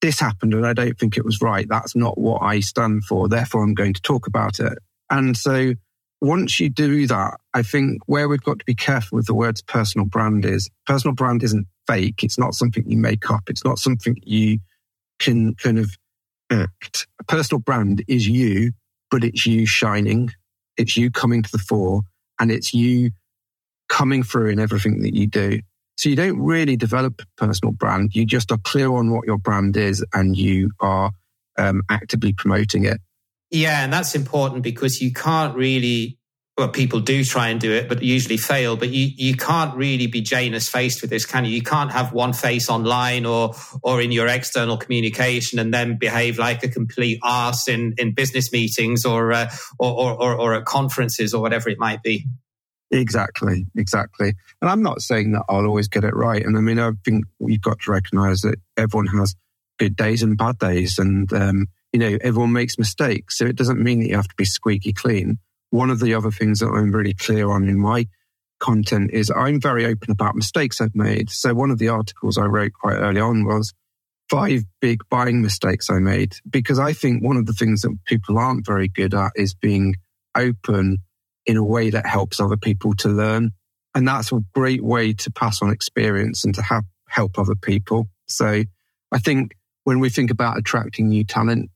this 0.00 0.18
happened 0.18 0.54
and 0.54 0.66
I 0.66 0.72
don't 0.72 0.98
think 0.98 1.16
it 1.16 1.24
was 1.24 1.40
right. 1.40 1.66
That's 1.68 1.94
not 1.94 2.18
what 2.18 2.42
I 2.42 2.60
stand 2.60 3.04
for. 3.04 3.28
Therefore, 3.28 3.62
I'm 3.62 3.74
going 3.74 3.94
to 3.94 4.02
talk 4.02 4.26
about 4.26 4.58
it. 4.58 4.78
And 5.10 5.36
so 5.36 5.74
once 6.20 6.58
you 6.58 6.70
do 6.70 7.06
that, 7.06 7.38
I 7.54 7.62
think 7.62 8.02
where 8.06 8.28
we've 8.28 8.42
got 8.42 8.58
to 8.58 8.64
be 8.64 8.74
careful 8.74 9.16
with 9.16 9.26
the 9.26 9.34
words 9.34 9.62
personal 9.62 10.06
brand 10.06 10.44
is 10.44 10.70
personal 10.86 11.14
brand 11.14 11.42
isn't 11.42 11.66
fake. 11.86 12.24
It's 12.24 12.38
not 12.38 12.54
something 12.54 12.84
you 12.88 12.96
make 12.96 13.30
up. 13.30 13.42
It's 13.48 13.64
not 13.64 13.78
something 13.78 14.16
you 14.22 14.58
can 15.18 15.54
kind 15.54 15.78
of 15.78 15.96
act. 16.52 17.06
A 17.20 17.24
personal 17.24 17.60
brand 17.60 18.04
is 18.08 18.28
you, 18.28 18.72
but 19.10 19.24
it's 19.24 19.46
you 19.46 19.66
shining. 19.66 20.30
It's 20.76 20.96
you 20.96 21.10
coming 21.10 21.42
to 21.42 21.50
the 21.50 21.58
fore 21.58 22.02
and 22.40 22.50
it's 22.50 22.72
you 22.72 23.10
coming 23.88 24.22
through 24.22 24.50
in 24.50 24.58
everything 24.58 25.02
that 25.02 25.14
you 25.14 25.26
do. 25.26 25.60
So 25.96 26.08
you 26.08 26.16
don't 26.16 26.40
really 26.40 26.76
develop 26.76 27.20
a 27.20 27.26
personal 27.36 27.72
brand. 27.72 28.14
You 28.14 28.24
just 28.24 28.50
are 28.50 28.58
clear 28.58 28.92
on 28.92 29.10
what 29.10 29.26
your 29.26 29.38
brand 29.38 29.76
is 29.76 30.04
and 30.14 30.36
you 30.36 30.70
are 30.80 31.12
um, 31.58 31.82
actively 31.90 32.32
promoting 32.32 32.84
it. 32.84 33.00
Yeah, 33.50 33.84
and 33.84 33.92
that's 33.92 34.14
important 34.14 34.62
because 34.62 35.02
you 35.02 35.12
can't 35.12 35.54
really 35.54 36.18
well, 36.58 36.68
people 36.68 37.00
do 37.00 37.24
try 37.24 37.48
and 37.48 37.58
do 37.58 37.72
it, 37.72 37.88
but 37.88 38.02
usually 38.02 38.36
fail. 38.36 38.76
But 38.76 38.90
you, 38.90 39.08
you 39.16 39.36
can't 39.36 39.74
really 39.74 40.06
be 40.06 40.20
Janus 40.20 40.68
faced 40.68 41.00
with 41.00 41.10
this, 41.10 41.24
can 41.24 41.46
you? 41.46 41.50
You 41.50 41.62
can't 41.62 41.90
have 41.90 42.12
one 42.12 42.34
face 42.34 42.68
online 42.68 43.24
or 43.24 43.54
or 43.82 44.02
in 44.02 44.12
your 44.12 44.26
external 44.26 44.76
communication 44.76 45.58
and 45.58 45.72
then 45.72 45.96
behave 45.96 46.38
like 46.38 46.62
a 46.62 46.68
complete 46.68 47.18
arse 47.22 47.68
in, 47.68 47.94
in 47.96 48.12
business 48.12 48.52
meetings 48.52 49.06
or, 49.06 49.32
uh, 49.32 49.50
or, 49.78 50.12
or, 50.12 50.34
or 50.34 50.54
at 50.54 50.66
conferences 50.66 51.32
or 51.32 51.40
whatever 51.40 51.70
it 51.70 51.78
might 51.78 52.02
be. 52.02 52.26
Exactly, 52.90 53.64
exactly. 53.74 54.34
And 54.60 54.70
I'm 54.70 54.82
not 54.82 55.00
saying 55.00 55.32
that 55.32 55.44
I'll 55.48 55.64
always 55.64 55.88
get 55.88 56.04
it 56.04 56.14
right. 56.14 56.44
And 56.44 56.58
I 56.58 56.60
mean, 56.60 56.78
I 56.78 56.90
think 57.02 57.24
we've 57.38 57.62
got 57.62 57.80
to 57.80 57.90
recognize 57.90 58.42
that 58.42 58.58
everyone 58.76 59.06
has 59.06 59.34
good 59.78 59.96
days 59.96 60.22
and 60.22 60.36
bad 60.36 60.58
days, 60.58 60.98
and 60.98 61.32
um, 61.32 61.68
you 61.94 61.98
know, 61.98 62.18
everyone 62.20 62.52
makes 62.52 62.78
mistakes. 62.78 63.38
So 63.38 63.46
it 63.46 63.56
doesn't 63.56 63.82
mean 63.82 64.00
that 64.00 64.08
you 64.08 64.16
have 64.16 64.28
to 64.28 64.34
be 64.36 64.44
squeaky 64.44 64.92
clean 64.92 65.38
one 65.72 65.88
of 65.88 66.00
the 66.00 66.14
other 66.14 66.30
things 66.30 66.60
that 66.60 66.68
I'm 66.68 66.92
really 66.92 67.14
clear 67.14 67.50
on 67.50 67.66
in 67.66 67.80
my 67.80 68.06
content 68.60 69.10
is 69.12 69.32
I'm 69.34 69.58
very 69.58 69.86
open 69.86 70.10
about 70.10 70.36
mistakes 70.36 70.82
I've 70.82 70.94
made. 70.94 71.30
So 71.30 71.54
one 71.54 71.70
of 71.70 71.78
the 71.78 71.88
articles 71.88 72.36
I 72.36 72.44
wrote 72.44 72.72
quite 72.78 72.96
early 72.96 73.22
on 73.22 73.46
was 73.46 73.72
five 74.28 74.64
big 74.82 75.00
buying 75.08 75.40
mistakes 75.40 75.88
I 75.88 75.98
made 75.98 76.34
because 76.48 76.78
I 76.78 76.92
think 76.92 77.24
one 77.24 77.38
of 77.38 77.46
the 77.46 77.54
things 77.54 77.80
that 77.82 77.96
people 78.04 78.38
aren't 78.38 78.66
very 78.66 78.86
good 78.86 79.14
at 79.14 79.32
is 79.34 79.54
being 79.54 79.94
open 80.36 80.98
in 81.46 81.56
a 81.56 81.64
way 81.64 81.88
that 81.88 82.06
helps 82.06 82.38
other 82.38 82.58
people 82.58 82.92
to 82.96 83.08
learn. 83.08 83.52
And 83.94 84.06
that's 84.06 84.30
a 84.30 84.40
great 84.54 84.84
way 84.84 85.14
to 85.14 85.30
pass 85.30 85.62
on 85.62 85.70
experience 85.70 86.44
and 86.44 86.54
to 86.54 86.62
have 86.62 86.84
help 87.08 87.38
other 87.38 87.54
people. 87.54 88.08
So 88.26 88.64
I 89.10 89.18
think 89.18 89.56
when 89.84 90.00
we 90.00 90.10
think 90.10 90.30
about 90.30 90.58
attracting 90.58 91.08
new 91.08 91.24
talent, 91.24 91.70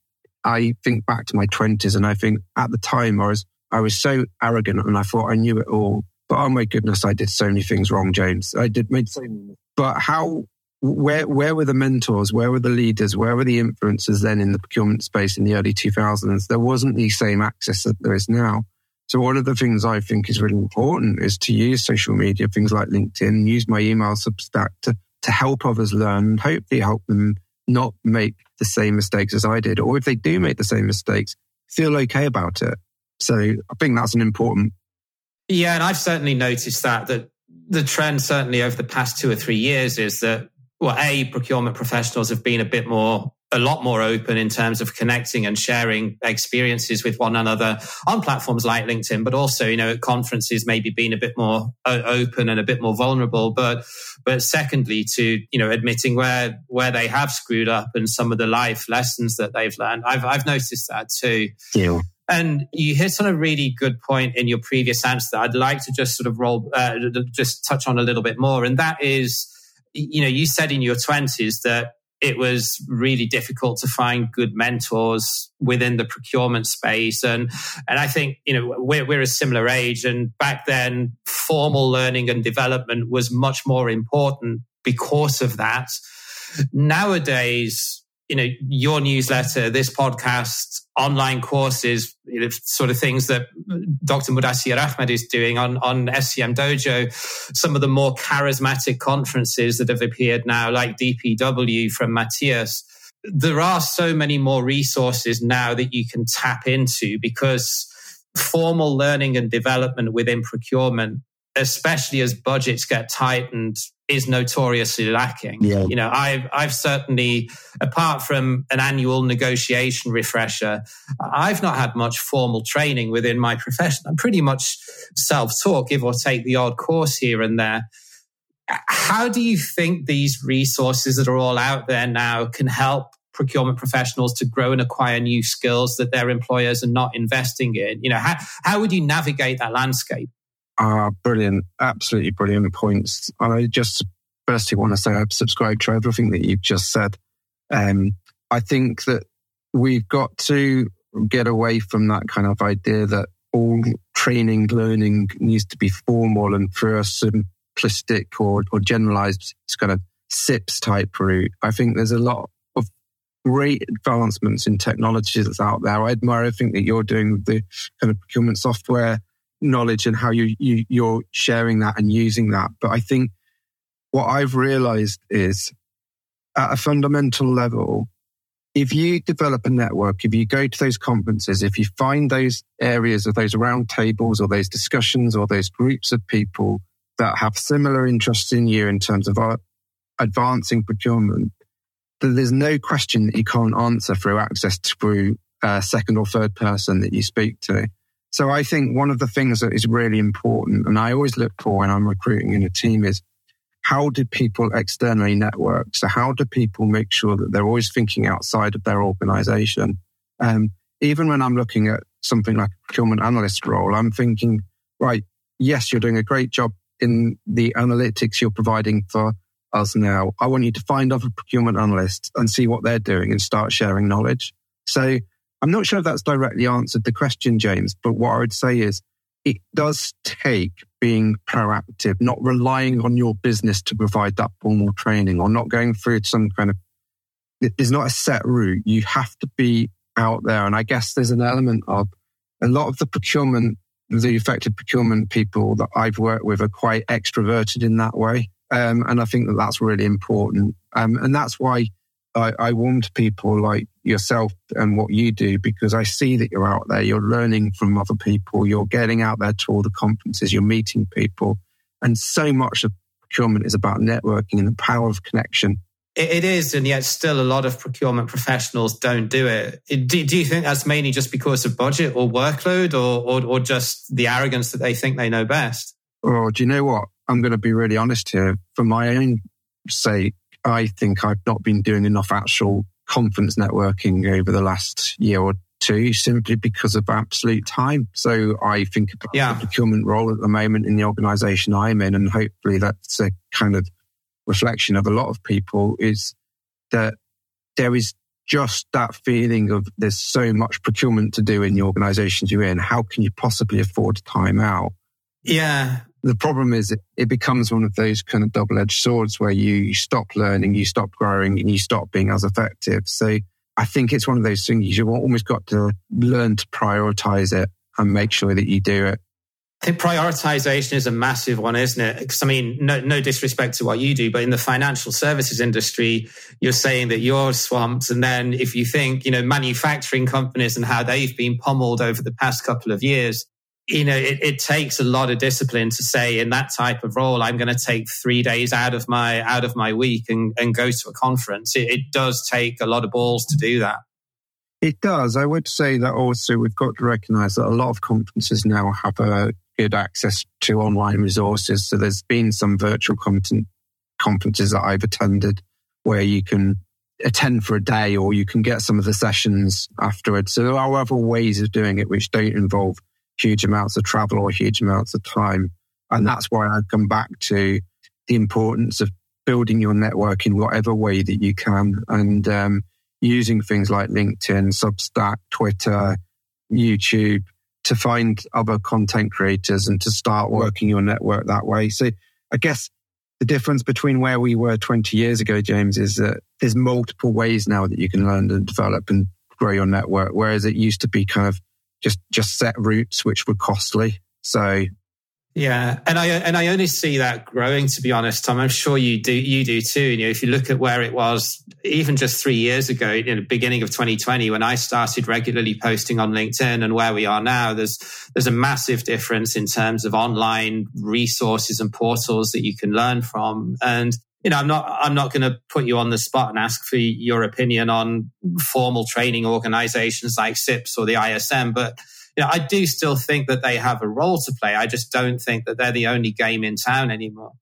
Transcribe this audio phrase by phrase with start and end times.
[0.45, 3.81] I think back to my twenties and I think at the time I was I
[3.81, 6.05] was so arrogant and I thought I knew it all.
[6.29, 8.55] But oh my goodness, I did so many things wrong, James.
[8.57, 9.57] I did made so many.
[9.77, 10.45] But how,
[10.81, 12.33] where, where were the mentors?
[12.33, 13.17] Where were the leaders?
[13.17, 16.49] Where were the influencers then in the procurement space in the early 2000s?
[16.49, 18.65] There wasn't the same access that there is now.
[19.09, 22.49] So one of the things I think is really important is to use social media,
[22.49, 27.03] things like LinkedIn, use my email Substack to, to help others learn and hopefully help
[27.07, 27.37] them
[27.69, 29.79] not make the same mistakes as I did.
[29.79, 31.37] Or if they do make the same mistakes,
[31.69, 32.75] feel okay about it.
[33.21, 34.73] So I think that's an important.
[35.49, 35.75] Yeah.
[35.75, 37.31] And I've certainly noticed that, that
[37.69, 40.49] the trend certainly over the past two or three years is that,
[40.81, 44.81] well, A, procurement professionals have been a bit more a lot more open in terms
[44.81, 49.77] of connecting and sharing experiences with one another on platforms like LinkedIn, but also, you
[49.77, 53.53] know, at conferences, maybe being a bit more uh, open and a bit more vulnerable.
[53.53, 53.85] But,
[54.25, 58.39] but secondly, to, you know, admitting where, where they have screwed up and some of
[58.39, 60.03] the life lessons that they've learned.
[60.05, 61.51] I've, I've noticed that too.
[61.75, 62.01] Yeah.
[62.29, 65.85] And you hit on a really good point in your previous answer that I'd like
[65.85, 66.97] to just sort of roll, uh,
[67.33, 68.65] just touch on a little bit more.
[68.65, 69.47] And that is,
[69.93, 74.55] you know, you said in your twenties that it was really difficult to find good
[74.55, 77.23] mentors within the procurement space.
[77.23, 77.51] And,
[77.87, 80.05] and I think, you know, we're, we're a similar age.
[80.05, 85.91] And back then, formal learning and development was much more important because of that.
[86.73, 93.47] Nowadays, you know, your newsletter, this podcast, online courses, you know, sort of things that
[94.05, 94.33] Dr.
[94.33, 97.13] Muddassir Ahmed is doing on, on SCM Dojo,
[97.57, 102.85] some of the more charismatic conferences that have appeared now, like DPW from Matthias.
[103.23, 107.87] There are so many more resources now that you can tap into because
[108.37, 111.21] formal learning and development within procurement
[111.57, 115.63] especially as budgets get tightened, is notoriously lacking.
[115.63, 115.85] Yeah.
[115.87, 120.83] You know, I've I've certainly, apart from an annual negotiation refresher,
[121.21, 124.05] I've not had much formal training within my profession.
[124.07, 124.79] I'm pretty much
[125.17, 127.89] self-taught, give or take the odd course here and there.
[128.69, 133.79] How do you think these resources that are all out there now can help procurement
[133.79, 138.03] professionals to grow and acquire new skills that their employers are not investing in?
[138.03, 140.31] You know, how, how would you navigate that landscape?
[140.79, 143.31] Are brilliant, absolutely brilliant points.
[143.41, 144.05] And I just
[144.47, 147.17] firstly want to say I subscribe to everything that you've just said.
[147.73, 148.13] Um,
[148.51, 149.25] I think that
[149.73, 150.89] we've got to
[151.29, 153.83] get away from that kind of idea that all
[154.15, 160.01] training, learning needs to be formal and through a simplistic or, or generalized kind of
[160.31, 161.53] CIPS type route.
[161.63, 162.89] I think there's a lot of
[163.45, 166.03] great advancements in technology that's out there.
[166.03, 167.63] I admire everything that you're doing with the
[168.01, 169.21] kind of procurement software
[169.61, 172.71] knowledge and how you, you you're sharing that and using that.
[172.81, 173.31] But I think
[174.11, 175.73] what I've realized is
[176.57, 178.09] at a fundamental level,
[178.75, 182.63] if you develop a network, if you go to those conferences, if you find those
[182.81, 186.81] areas of those round tables or those discussions or those groups of people
[187.19, 189.57] that have similar interests in you in terms of uh,
[190.19, 191.53] advancing procurement,
[192.21, 196.55] then there's no question that you can't answer through access through a second or third
[196.55, 197.89] person that you speak to.
[198.33, 201.53] So I think one of the things that is really important, and I always look
[201.61, 203.23] for when I'm recruiting in a team is
[203.83, 205.89] how do people externally network?
[205.95, 209.99] So how do people make sure that they're always thinking outside of their organization?
[210.41, 214.63] Um, even when I'm looking at something like a procurement analyst role, I'm thinking,
[214.99, 215.23] right,
[215.59, 219.35] yes, you're doing a great job in the analytics you're providing for
[219.73, 220.33] us now.
[220.41, 223.73] I want you to find other procurement analysts and see what they're doing and start
[223.73, 224.53] sharing knowledge.
[224.87, 225.19] So
[225.63, 228.81] I'm not sure if that's directly answered the question, James, but what I would say
[228.81, 229.01] is
[229.45, 235.41] it does take being proactive, not relying on your business to provide that formal training
[235.41, 236.77] or not going through some kind of,
[237.61, 238.83] there's not a set route.
[238.85, 240.67] You have to be out there.
[240.67, 242.09] And I guess there's an element of
[242.63, 243.79] a lot of the procurement,
[244.11, 248.51] the effective procurement people that I've worked with are quite extroverted in that way.
[248.71, 250.75] Um, and I think that that's really important.
[250.95, 251.87] Um, and that's why
[252.37, 256.53] I, I warm to people like yourself and what you do because I see that
[256.53, 259.91] you're out there, you're learning from other people, you're getting out there to all the
[259.91, 261.59] conferences, you're meeting people.
[262.03, 265.79] And so much of procurement is about networking and the power of connection.
[266.15, 269.83] It is, and yet still a lot of procurement professionals don't do it.
[269.87, 273.61] Do, do you think that's mainly just because of budget or workload or, or, or
[273.61, 275.95] just the arrogance that they think they know best?
[276.23, 277.05] Oh, do you know what?
[277.29, 278.57] I'm going to be really honest here.
[278.75, 279.41] For my own
[279.91, 280.35] sake,
[280.67, 285.55] I think I've not been doing enough actual conference networking over the last year or
[285.81, 288.09] two simply because of absolute time.
[288.15, 289.53] So I think about yeah.
[289.53, 293.31] the procurement role at the moment in the organization I'm in, and hopefully that's a
[293.53, 293.89] kind of
[294.47, 296.35] reflection of a lot of people is
[296.91, 297.15] that
[297.77, 298.15] there is
[298.47, 302.79] just that feeling of there's so much procurement to do in the organizations you're in.
[302.79, 304.93] How can you possibly afford time out?
[305.43, 306.01] Yeah.
[306.27, 309.95] The problem is it, becomes one of those kind of double edged swords where you
[309.95, 313.03] stop learning, you stop growing, and you stop being as effective.
[313.07, 313.39] So
[313.77, 317.71] I think it's one of those things you've almost got to learn to prioritize it
[317.99, 319.21] and make sure that you do it
[319.83, 322.19] I think prioritization is a massive one, isn't it?
[322.19, 325.61] Because I mean, no, no disrespect to what you do, but in the financial services
[325.61, 326.29] industry,
[326.61, 328.11] you're saying that you're swamped.
[328.11, 332.23] And then if you think, you know, manufacturing companies and how they've been pummeled over
[332.23, 333.45] the past couple of years,
[333.89, 337.15] you know, it, it takes a lot of discipline to say in that type of
[337.15, 340.53] role, I'm going to take three days out of my, out of my week and,
[340.59, 341.77] and go to a conference.
[341.77, 343.99] It, it does take a lot of balls to do that.
[344.83, 345.37] It does.
[345.37, 348.93] I would say that also we've got to recognize that a lot of conferences now
[349.05, 351.89] have a good access to online resources.
[351.89, 353.67] So there's been some virtual content
[354.19, 355.63] conferences that I've attended
[356.03, 356.77] where you can
[357.25, 360.53] attend for a day or you can get some of the sessions afterwards.
[360.53, 362.99] So there are other ways of doing it which don't involve
[363.39, 365.71] huge amounts of travel or huge amounts of time.
[366.11, 367.81] And that's why I come back to
[368.29, 369.11] the importance of
[369.45, 372.83] building your network in whatever way that you can and um,
[373.21, 376.17] using things like LinkedIn, Substack, Twitter,
[376.73, 377.45] YouTube,
[377.85, 381.89] to find other content creators and to start working your network that way.
[381.89, 382.11] So
[382.53, 382.91] I guess
[383.39, 387.69] the difference between where we were 20 years ago, James, is that there's multiple ways
[387.69, 390.33] now that you can learn and develop and grow your network.
[390.33, 391.61] Whereas it used to be kind of
[392.03, 394.21] just, just set routes, which were costly.
[394.43, 394.87] So
[395.57, 397.87] yeah, and I and I only see that growing.
[397.87, 399.33] To be honest, Tom, I'm sure you do.
[399.33, 400.03] You do too.
[400.03, 403.39] You know, if you look at where it was even just three years ago, in
[403.39, 407.41] the beginning of 2020, when I started regularly posting on LinkedIn, and where we are
[407.41, 407.99] now, there's
[408.35, 413.23] there's a massive difference in terms of online resources and portals that you can learn
[413.23, 413.77] from.
[413.81, 414.13] And
[414.45, 416.85] you know, I'm not I'm not going to put you on the spot and ask
[416.85, 421.99] for your opinion on formal training organizations like CIPS or the ISM, but
[422.37, 424.75] you know, I do still think that they have a role to play.
[424.75, 427.53] I just don't think that they're the only game in town anymore.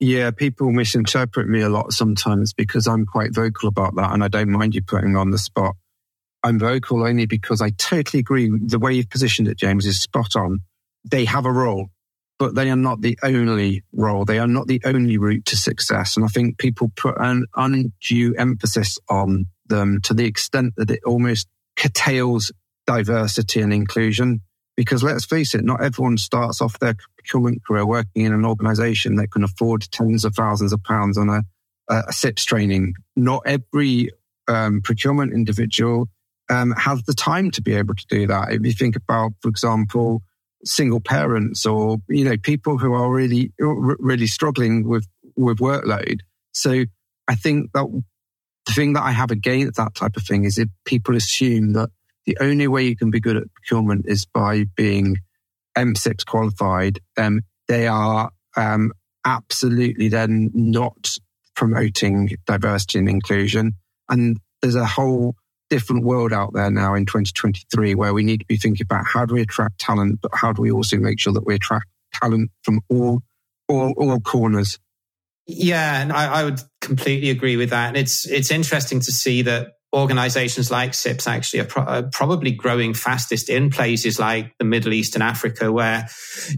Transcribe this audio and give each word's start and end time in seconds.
Yeah, 0.00 0.30
people 0.30 0.72
misinterpret 0.72 1.48
me 1.48 1.60
a 1.62 1.68
lot 1.68 1.92
sometimes 1.92 2.52
because 2.52 2.86
I'm 2.86 3.06
quite 3.06 3.34
vocal 3.34 3.68
about 3.68 3.94
that, 3.96 4.12
and 4.12 4.22
I 4.24 4.28
don't 4.28 4.50
mind 4.50 4.74
you 4.74 4.82
putting 4.82 5.16
on 5.16 5.30
the 5.30 5.38
spot. 5.38 5.74
I'm 6.42 6.58
vocal 6.58 7.06
only 7.06 7.26
because 7.26 7.60
I 7.60 7.70
totally 7.70 8.20
agree. 8.20 8.50
The 8.50 8.78
way 8.78 8.92
you've 8.94 9.10
positioned 9.10 9.48
it, 9.48 9.58
James, 9.58 9.86
is 9.86 10.02
spot 10.02 10.36
on. 10.36 10.60
They 11.10 11.24
have 11.24 11.46
a 11.46 11.52
role, 11.52 11.88
but 12.38 12.54
they 12.54 12.70
are 12.70 12.76
not 12.76 13.00
the 13.00 13.18
only 13.22 13.82
role. 13.92 14.24
They 14.24 14.38
are 14.38 14.46
not 14.46 14.66
the 14.66 14.80
only 14.84 15.18
route 15.18 15.46
to 15.46 15.56
success. 15.56 16.16
And 16.16 16.24
I 16.24 16.28
think 16.28 16.58
people 16.58 16.92
put 16.96 17.14
an 17.18 17.46
undue 17.56 18.34
emphasis 18.36 18.98
on 19.08 19.46
them 19.66 20.00
to 20.02 20.14
the 20.14 20.26
extent 20.26 20.74
that 20.76 20.90
it 20.90 21.00
almost 21.04 21.48
curtails 21.76 22.52
diversity 22.86 23.60
and 23.60 23.72
inclusion. 23.72 24.40
Because 24.76 25.02
let's 25.02 25.24
face 25.24 25.54
it, 25.54 25.64
not 25.64 25.82
everyone 25.82 26.18
starts 26.18 26.60
off 26.60 26.78
their 26.78 26.94
procurement 27.16 27.64
career 27.64 27.86
working 27.86 28.26
in 28.26 28.34
an 28.34 28.44
organization 28.44 29.16
that 29.16 29.28
can 29.28 29.42
afford 29.42 29.82
tens 29.90 30.24
of 30.24 30.34
thousands 30.34 30.72
of 30.72 30.82
pounds 30.84 31.16
on 31.16 31.30
a, 31.30 31.42
a 31.88 32.12
CIPS 32.12 32.44
training. 32.44 32.94
Not 33.16 33.42
every 33.46 34.10
um, 34.48 34.82
procurement 34.82 35.32
individual 35.32 36.08
um, 36.50 36.72
has 36.72 37.02
the 37.04 37.14
time 37.14 37.50
to 37.52 37.62
be 37.62 37.74
able 37.74 37.94
to 37.94 38.06
do 38.08 38.26
that. 38.26 38.52
If 38.52 38.64
you 38.64 38.72
think 38.72 38.96
about, 38.96 39.32
for 39.40 39.48
example, 39.48 40.22
single 40.64 41.00
parents 41.00 41.66
or 41.66 41.98
you 42.08 42.24
know 42.24 42.36
people 42.36 42.78
who 42.78 42.92
are 42.94 43.10
really 43.10 43.52
really 43.58 44.26
struggling 44.26 44.88
with 44.88 45.06
with 45.36 45.58
workload. 45.58 46.20
So 46.52 46.84
I 47.28 47.34
think 47.34 47.72
that 47.72 47.86
the 48.66 48.72
thing 48.72 48.94
that 48.94 49.02
I 49.02 49.12
have 49.12 49.30
against 49.30 49.76
that 49.76 49.94
type 49.94 50.16
of 50.16 50.24
thing 50.24 50.44
is 50.44 50.58
if 50.58 50.68
people 50.84 51.14
assume 51.16 51.74
that 51.74 51.90
the 52.26 52.36
only 52.40 52.66
way 52.66 52.84
you 52.84 52.96
can 52.96 53.10
be 53.10 53.20
good 53.20 53.36
at 53.36 53.52
procurement 53.54 54.06
is 54.08 54.26
by 54.26 54.64
being 54.76 55.16
MCIPS 55.76 56.26
qualified. 56.26 56.98
Um, 57.16 57.42
they 57.68 57.86
are 57.86 58.30
um, 58.56 58.92
absolutely 59.24 60.08
then 60.08 60.50
not 60.52 61.16
promoting 61.54 62.30
diversity 62.46 62.98
and 62.98 63.08
inclusion. 63.08 63.74
And 64.08 64.38
there's 64.60 64.74
a 64.74 64.86
whole 64.86 65.36
different 65.68 66.04
world 66.04 66.32
out 66.32 66.52
there 66.52 66.70
now 66.70 66.94
in 66.94 67.06
2023 67.06 67.94
where 67.94 68.14
we 68.14 68.22
need 68.22 68.40
to 68.40 68.46
be 68.46 68.56
thinking 68.56 68.84
about 68.84 69.04
how 69.06 69.24
do 69.24 69.34
we 69.34 69.42
attract 69.42 69.78
talent, 69.78 70.20
but 70.22 70.30
how 70.34 70.52
do 70.52 70.62
we 70.62 70.70
also 70.70 70.96
make 70.96 71.18
sure 71.18 71.32
that 71.32 71.46
we 71.46 71.54
attract 71.54 71.86
talent 72.12 72.50
from 72.62 72.80
all 72.88 73.22
all, 73.68 73.92
all 73.96 74.20
corners. 74.20 74.78
Yeah, 75.46 76.00
and 76.00 76.12
I, 76.12 76.40
I 76.40 76.44
would 76.44 76.60
completely 76.80 77.30
agree 77.30 77.56
with 77.56 77.70
that. 77.70 77.88
And 77.88 77.96
it's 77.96 78.26
it's 78.26 78.50
interesting 78.50 79.00
to 79.00 79.12
see 79.12 79.42
that 79.42 79.74
organizations 79.94 80.70
like 80.70 80.92
CIPS 80.92 81.26
actually 81.26 81.60
are, 81.60 81.64
pro- 81.64 81.84
are, 81.84 82.02
probably 82.12 82.50
growing 82.50 82.92
fastest 82.92 83.48
in 83.48 83.70
places 83.70 84.18
like 84.18 84.52
the 84.58 84.64
Middle 84.64 84.92
East 84.92 85.14
and 85.14 85.22
Africa, 85.22 85.72
where 85.72 86.08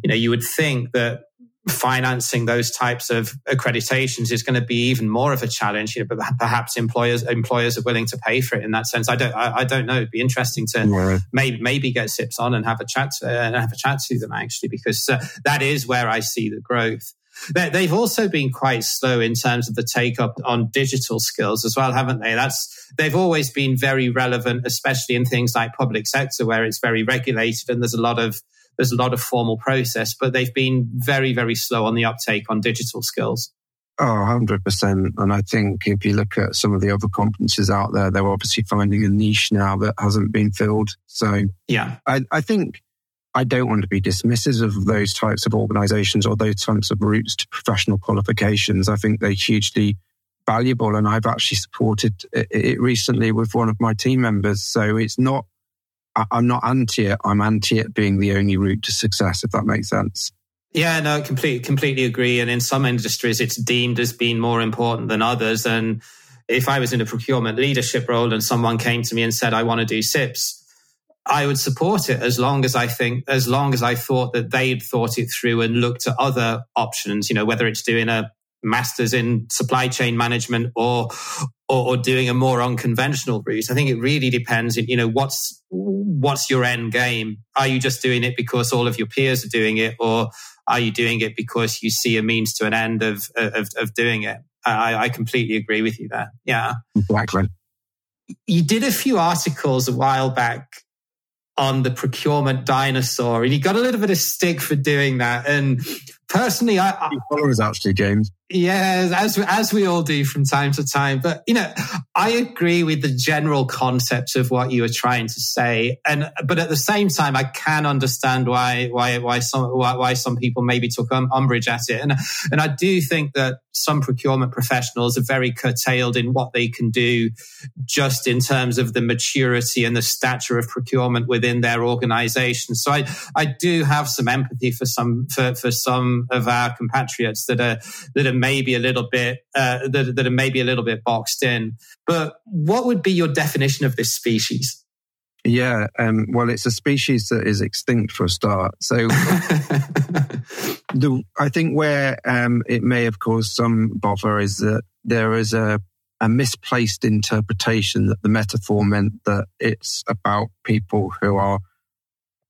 you 0.03 0.09
know 0.09 0.15
you 0.15 0.31
would 0.31 0.43
think 0.43 0.93
that 0.93 1.21
financing 1.69 2.47
those 2.47 2.71
types 2.71 3.11
of 3.11 3.33
accreditations 3.49 4.33
is 4.33 4.43
going 4.43 4.61
to 4.61 4.67
be 4.67 4.89
even 4.89 5.09
more 5.09 5.33
of 5.33 5.43
a 5.43 5.49
challenge. 5.49 5.97
You 5.97 6.03
know, 6.03 6.17
but 6.17 6.19
perhaps 6.39 6.77
employers 6.77 7.23
employers 7.23 7.79
are 7.79 7.83
willing 7.83 8.07
to 8.07 8.19
pay 8.19 8.41
for 8.41 8.57
it 8.57 8.65
in 8.65 8.71
that 8.73 8.87
sense. 8.87 9.09
I 9.09 9.17
don't 9.17 9.35
I, 9.35 9.59
I 9.59 9.65
don't 9.65 9.87
know. 9.87 9.97
It'd 9.97 10.11
be 10.11 10.21
interesting 10.21 10.67
to 10.75 10.87
yeah. 10.87 11.19
maybe 11.33 11.61
maybe 11.61 11.93
get 11.93 12.11
CIPS 12.11 12.39
on 12.39 12.55
and 12.55 12.65
have 12.65 12.81
a 12.81 12.87
chat 12.87 13.11
uh, 13.23 13.29
and 13.29 13.55
have 13.55 13.73
a 13.73 13.77
chat 13.77 14.01
to 14.09 14.19
them 14.19 14.33
actually 14.33 14.69
because 14.69 15.09
uh, 15.09 15.25
that 15.45 15.63
is 15.63 15.87
where 15.87 16.09
I 16.09 16.21
see 16.21 16.49
the 16.49 16.61
growth. 16.61 17.15
They've 17.55 17.93
also 17.93 18.29
been 18.29 18.51
quite 18.51 18.83
slow 18.83 19.21
in 19.21 19.35
terms 19.35 19.69
of 19.69 19.77
the 19.77 19.85
take 19.85 20.21
up 20.21 20.35
on 20.45 20.71
digital 20.73 21.21
skills 21.21 21.65
as 21.65 21.77
well, 21.77 21.93
haven't 21.93 22.21
they? 22.21 22.35
That's 22.35 22.93
they've 22.99 23.15
always 23.15 23.51
been 23.51 23.77
very 23.77 24.11
relevant, 24.11 24.63
especially 24.67 25.15
in 25.15 25.25
things 25.25 25.53
like 25.55 25.73
public 25.75 26.07
sector 26.07 26.45
where 26.45 26.65
it's 26.65 26.81
very 26.81 27.05
regulated 27.05 27.71
and 27.71 27.81
there's 27.81 27.95
a 27.95 28.01
lot 28.01 28.19
of 28.19 28.43
there's 28.79 28.93
a 28.93 28.97
lot 28.97 29.13
of 29.13 29.21
formal 29.21 29.59
process, 29.59 30.15
but 30.15 30.33
they've 30.33 30.55
been 30.55 30.89
very, 30.95 31.35
very 31.35 31.55
slow 31.55 31.85
on 31.85 31.95
the 31.95 32.05
uptake 32.05 32.45
on 32.49 32.61
digital 32.61 33.03
skills. 33.03 33.53
Oh, 34.01 34.05
100%. 34.05 35.11
And 35.19 35.33
I 35.33 35.41
think 35.41 35.87
if 35.87 36.05
you 36.05 36.15
look 36.15 36.39
at 36.39 36.55
some 36.55 36.73
of 36.73 36.81
the 36.81 36.93
other 36.93 37.09
conferences 37.09 37.69
out 37.69 37.93
there, 37.93 38.13
they're 38.13 38.27
obviously 38.27 38.63
finding 38.63 39.05
a 39.05 39.09
niche 39.09 39.51
now 39.51 39.77
that 39.79 39.95
hasn't 39.99 40.31
been 40.31 40.53
filled. 40.53 40.91
So, 41.07 41.43
yeah, 41.67 41.97
I, 42.07 42.21
I 42.31 42.41
think 42.41 42.81
I 43.35 43.43
don't 43.43 43.69
want 43.69 43.83
to 43.83 43.89
be 43.89 44.01
dismissive 44.01 44.63
of 44.63 44.85
those 44.85 45.13
types 45.13 45.47
of 45.47 45.55
organizations 45.55 46.27
or 46.27 46.37
those 46.37 46.63
types 46.63 46.93
of 46.93 47.03
routes 47.03 47.35
to 47.37 47.49
professional 47.49 47.99
qualifications. 47.99 48.89
I 48.89 48.95
think 48.95 49.19
they're 49.19 49.31
hugely 49.31 49.97
valuable. 50.47 50.95
And 50.95 51.09
I've 51.09 51.27
actually 51.27 51.59
supported 51.59 52.15
it 52.33 52.81
recently 52.81 53.33
with 53.33 53.55
one 53.55 53.69
of 53.69 53.77
my 53.81 53.95
team 53.95 54.21
members. 54.21 54.63
So 54.63 54.97
it's 54.97 55.19
not, 55.19 55.45
I'm 56.31 56.47
not 56.47 56.65
anti 56.65 57.07
it. 57.07 57.19
I'm 57.25 57.41
anti 57.41 57.79
it 57.79 57.95
being 57.95 58.19
the 58.19 58.37
only 58.37 58.57
route 58.57 58.83
to 58.85 58.93
success, 58.93 59.45
if 59.45 59.51
that 59.53 59.65
makes 59.65 59.89
sense. 59.89 60.33
Yeah, 60.73 61.01
no, 61.01 61.23
completely, 61.23 61.61
completely 61.61 62.05
agree. 62.05 62.41
And 62.41 62.51
in 62.51 62.61
some 62.61 62.85
industries, 62.85 63.41
it's 63.41 63.57
deemed 63.57 63.99
as 63.99 64.13
being 64.13 64.39
more 64.39 64.61
important 64.61 65.09
than 65.09 65.23
others. 65.23 65.67
And 65.67 66.03
if 66.47 66.69
I 66.69 66.79
was 66.79 66.93
in 66.93 67.01
a 67.01 67.07
procurement 67.07 67.59
leadership 67.59 68.09
role 68.09 68.33
and 68.33 68.43
someone 68.43 68.79
came 68.79 69.03
to 69.03 69.15
me 69.15 69.23
and 69.23 69.33
said, 69.33 69.55
I 69.55 69.63
want 69.63 69.81
to 69.81 69.87
do 69.87 70.03
CIPS, 70.03 70.65
I 71.25 71.47
would 71.47 71.59
support 71.59 72.09
it 72.09 72.23
as 72.23 72.39
long 72.39 72.65
as 72.65 72.75
I 72.75 72.87
think, 72.87 73.25
as 73.29 73.47
long 73.47 73.75
as 73.75 73.83
I 73.83 73.95
thought 73.95 74.33
that 74.33 74.51
they'd 74.51 74.83
thought 74.83 75.19
it 75.19 75.27
through 75.27 75.61
and 75.61 75.81
looked 75.81 76.07
at 76.07 76.17
other 76.19 76.65
options, 76.75 77.29
you 77.29 77.35
know, 77.35 77.45
whether 77.45 77.67
it's 77.67 77.83
doing 77.83 78.09
a 78.09 78.31
master's 78.63 79.15
in 79.15 79.47
supply 79.51 79.89
chain 79.89 80.17
management 80.17 80.73
or, 80.75 81.09
or, 81.69 81.89
or 81.89 81.97
doing 81.97 82.29
a 82.29 82.35
more 82.35 82.61
unconventional 82.63 83.43
route. 83.47 83.71
I 83.71 83.75
think 83.75 83.89
it 83.91 83.97
really 83.97 84.31
depends, 84.31 84.77
you 84.77 84.97
know, 84.97 85.09
what's, 85.09 85.63
what's 85.69 86.51
your 86.51 86.65
end 86.65 86.93
game? 86.93 87.39
Are 87.57 87.67
you 87.67 87.79
just 87.79 88.03
doing 88.03 88.25
it 88.25 88.37
because 88.37 88.73
all 88.73 88.87
of 88.87 88.99
your 88.99 89.07
peers 89.07 89.45
are 89.45 89.49
doing 89.49 89.77
it 89.77 89.95
or 90.01 90.31
are 90.67 90.81
you 90.81 90.91
doing 90.91 91.21
it 91.21 91.37
because 91.37 91.83
you 91.83 91.91
see 91.91 92.17
a 92.17 92.23
means 92.23 92.55
to 92.55 92.67
an 92.67 92.75
end 92.75 93.03
of, 93.03 93.29
of, 93.37 93.69
of 93.77 93.95
doing 93.95 94.23
it? 94.23 94.39
I, 94.65 94.95
I 94.95 95.09
completely 95.09 95.57
agree 95.57 95.83
with 95.83 95.99
you 95.99 96.09
there. 96.09 96.33
Yeah. 96.45 96.75
Exactly. 96.97 97.49
You 98.47 98.63
did 98.63 98.85
a 98.85 98.93
few 98.93 99.19
articles 99.19 99.89
a 99.89 99.93
while 99.93 100.31
back 100.31 100.83
on 101.57 101.83
the 101.83 101.91
procurement 101.91 102.65
dinosaur, 102.65 103.43
and 103.43 103.53
you 103.53 103.61
got 103.61 103.75
a 103.75 103.81
little 103.81 104.01
bit 104.01 104.11
of 104.11 104.17
stick 104.17 104.61
for 104.61 104.77
doing 104.77 105.19
that. 105.19 105.47
And 105.47 105.81
personally, 106.29 106.79
I, 106.79 106.91
I 106.91 107.11
followers 107.31 107.59
actually, 107.59 107.95
James. 107.95 108.31
Yeah, 108.51 109.11
as 109.15 109.37
as 109.37 109.75
we 109.75 109.85
all 109.85 110.03
do 110.03 110.25
from 110.25 110.45
time 110.45 110.73
to 110.73 110.85
time. 110.85 111.21
But 111.21 111.43
you 111.47 111.53
know, 111.53 111.71
I 112.15 112.31
agree 112.31 112.83
with 112.83 113.03
the 113.03 113.15
general 113.15 113.67
concept 113.67 114.37
of 114.37 114.51
what 114.51 114.73
you 114.73 114.81
were 114.81 114.89
trying 114.89 115.27
to 115.27 115.35
say, 115.35 115.99
and 116.07 116.33
but 116.47 116.59
at 116.59 116.71
the 116.71 116.77
same 116.77 117.09
time, 117.09 117.37
I 117.37 117.45
can 117.45 117.85
understand 117.85 118.49
why 118.49 118.89
why 118.89 119.19
why 119.19 119.41
some 119.41 119.65
why, 119.65 119.97
why 119.97 120.15
some 120.15 120.37
people 120.37 120.63
maybe 120.63 120.89
took 120.89 121.13
um, 121.13 121.29
umbrage 121.31 121.69
at 121.69 121.83
it, 121.91 122.01
and 122.01 122.15
and 122.51 122.59
I 122.59 122.69
do 122.69 123.03
think 123.03 123.35
that 123.35 123.59
some 123.73 124.01
procurement 124.01 124.53
professionals 124.53 125.19
are 125.19 125.23
very 125.23 125.53
curtailed 125.53 126.17
in 126.17 126.33
what 126.33 126.53
they 126.55 126.69
can 126.69 126.91
do, 126.91 127.31
just 127.85 128.27
in 128.27 128.41
terms 128.41 128.79
of 128.79 128.95
the 128.95 129.03
maturity 129.03 129.85
and 129.85 129.95
the 129.95 130.03
stature 130.03 130.59
of 130.59 130.69
procurement 130.69 131.29
within 131.29 131.61
their 131.61 131.85
organisation. 131.85 132.75
So 132.75 132.93
I 132.93 133.07
I 133.37 133.45
do 133.45 133.85
have 133.85 134.09
some 134.09 134.27
empathy 134.27 134.71
for 134.71 134.87
some 134.87 135.27
for 135.35 135.55
for 135.55 135.71
some 135.71 136.27
of 136.31 136.49
our 136.49 136.75
compatriots 136.75 137.45
that 137.47 137.61
are 137.61 137.79
that 138.15 138.27
are 138.27 138.38
maybe 138.39 138.75
a 138.75 138.79
little 138.79 139.09
bit 139.11 139.41
uh, 139.55 139.89
that, 139.89 140.15
that 140.17 140.27
are 140.27 140.31
maybe 140.31 140.61
a 140.61 140.65
little 140.65 140.85
bit 140.85 141.03
boxed 141.05 141.43
in. 141.43 141.77
But 142.07 142.37
what 142.45 142.87
would 142.87 143.03
be 143.03 143.13
your 143.13 143.29
definition 143.29 143.87
of 143.87 143.97
this 143.97 144.13
species? 144.15 144.85
Yeah, 145.45 145.87
um, 145.99 146.27
well, 146.33 146.51
it's 146.51 146.67
a 146.67 146.71
species 146.71 147.29
that 147.29 147.47
is 147.47 147.61
extinct 147.61 148.13
for 148.13 148.25
a 148.25 148.29
start. 148.29 148.75
So, 148.83 148.97
the, 150.95 151.23
I 151.39 151.49
think 151.49 151.77
where 151.77 152.19
um, 152.25 152.63
it 152.67 152.83
may 152.83 153.05
have 153.05 153.19
caused 153.19 153.53
some 153.53 153.93
bother 153.95 154.39
is 154.39 154.59
that 154.59 154.83
there 155.05 155.35
is 155.35 155.55
a, 155.55 155.81
a 156.21 156.29
misplaced 156.29 157.05
interpretation 157.05 158.07
that 158.07 158.21
the 158.23 158.29
metaphor 158.29 158.85
meant 158.85 159.13
that 159.25 159.47
it's 159.61 160.03
about 160.09 160.49
people 160.65 161.13
who 161.21 161.37
are 161.37 161.61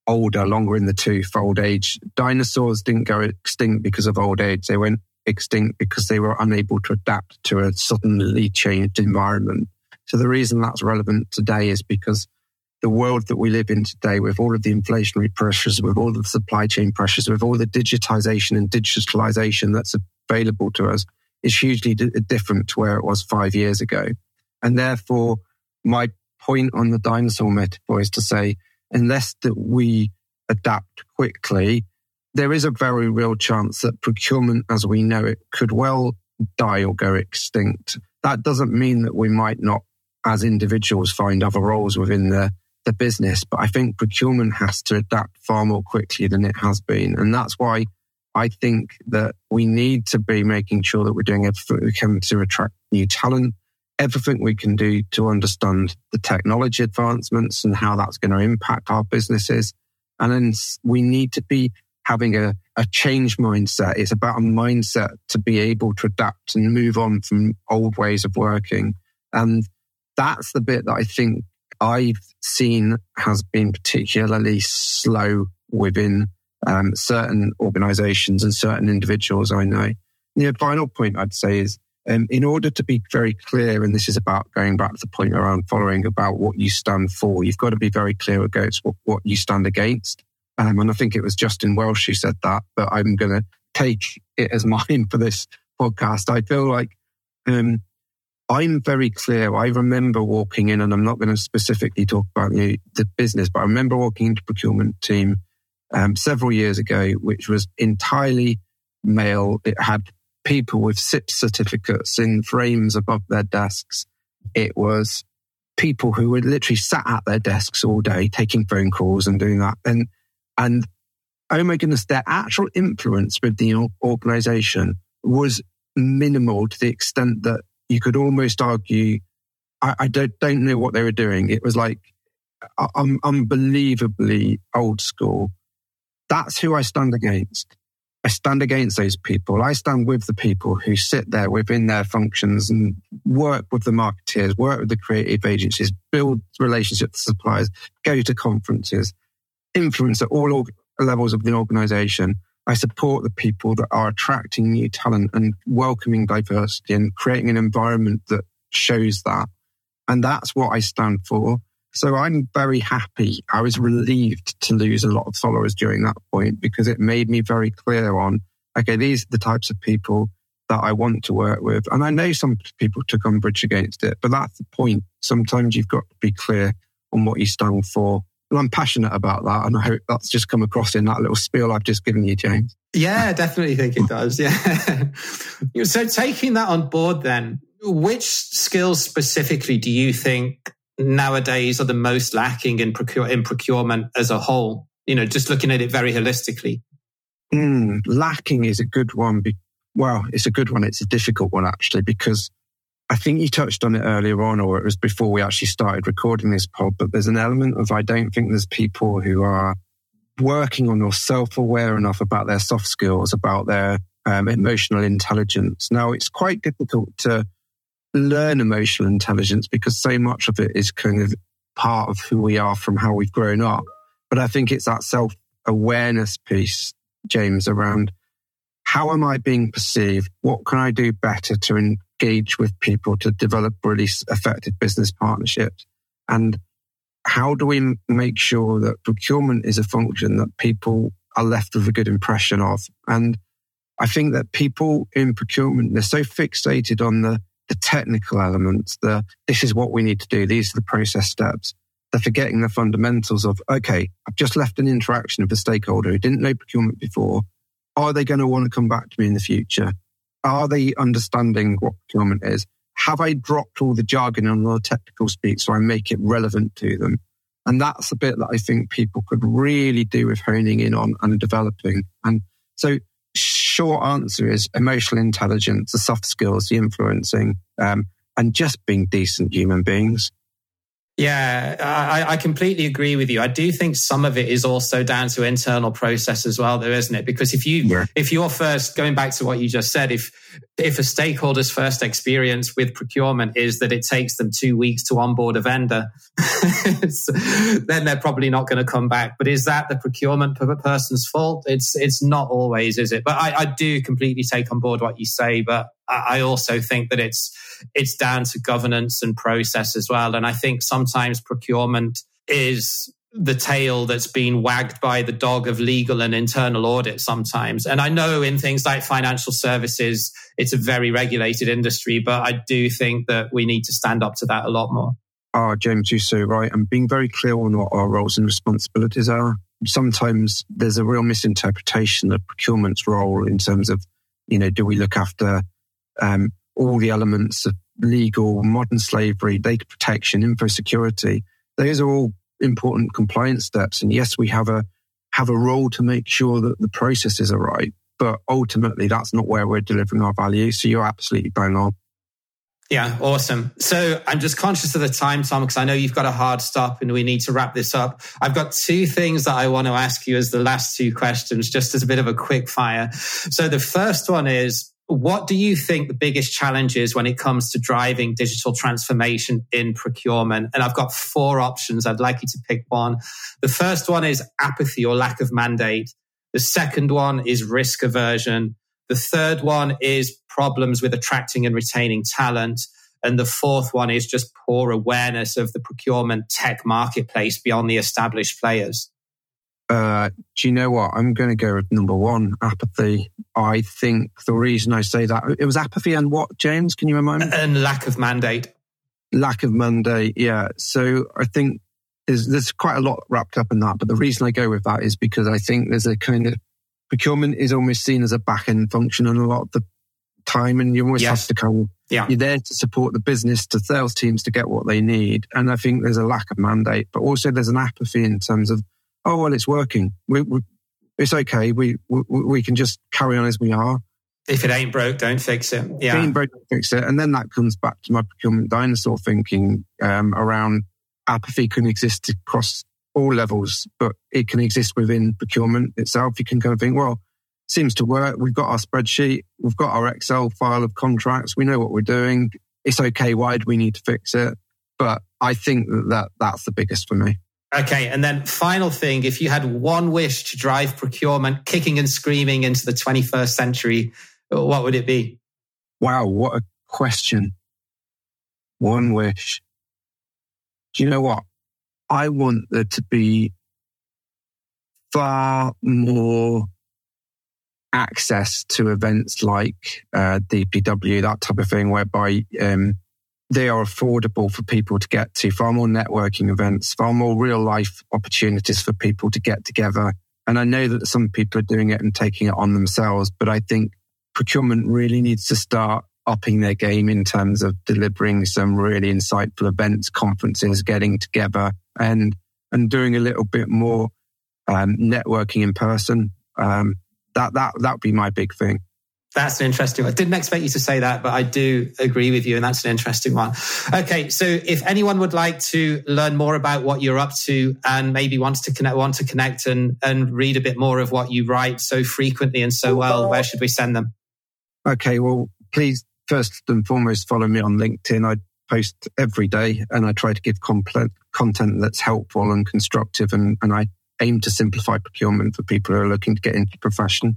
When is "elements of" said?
337.11-337.74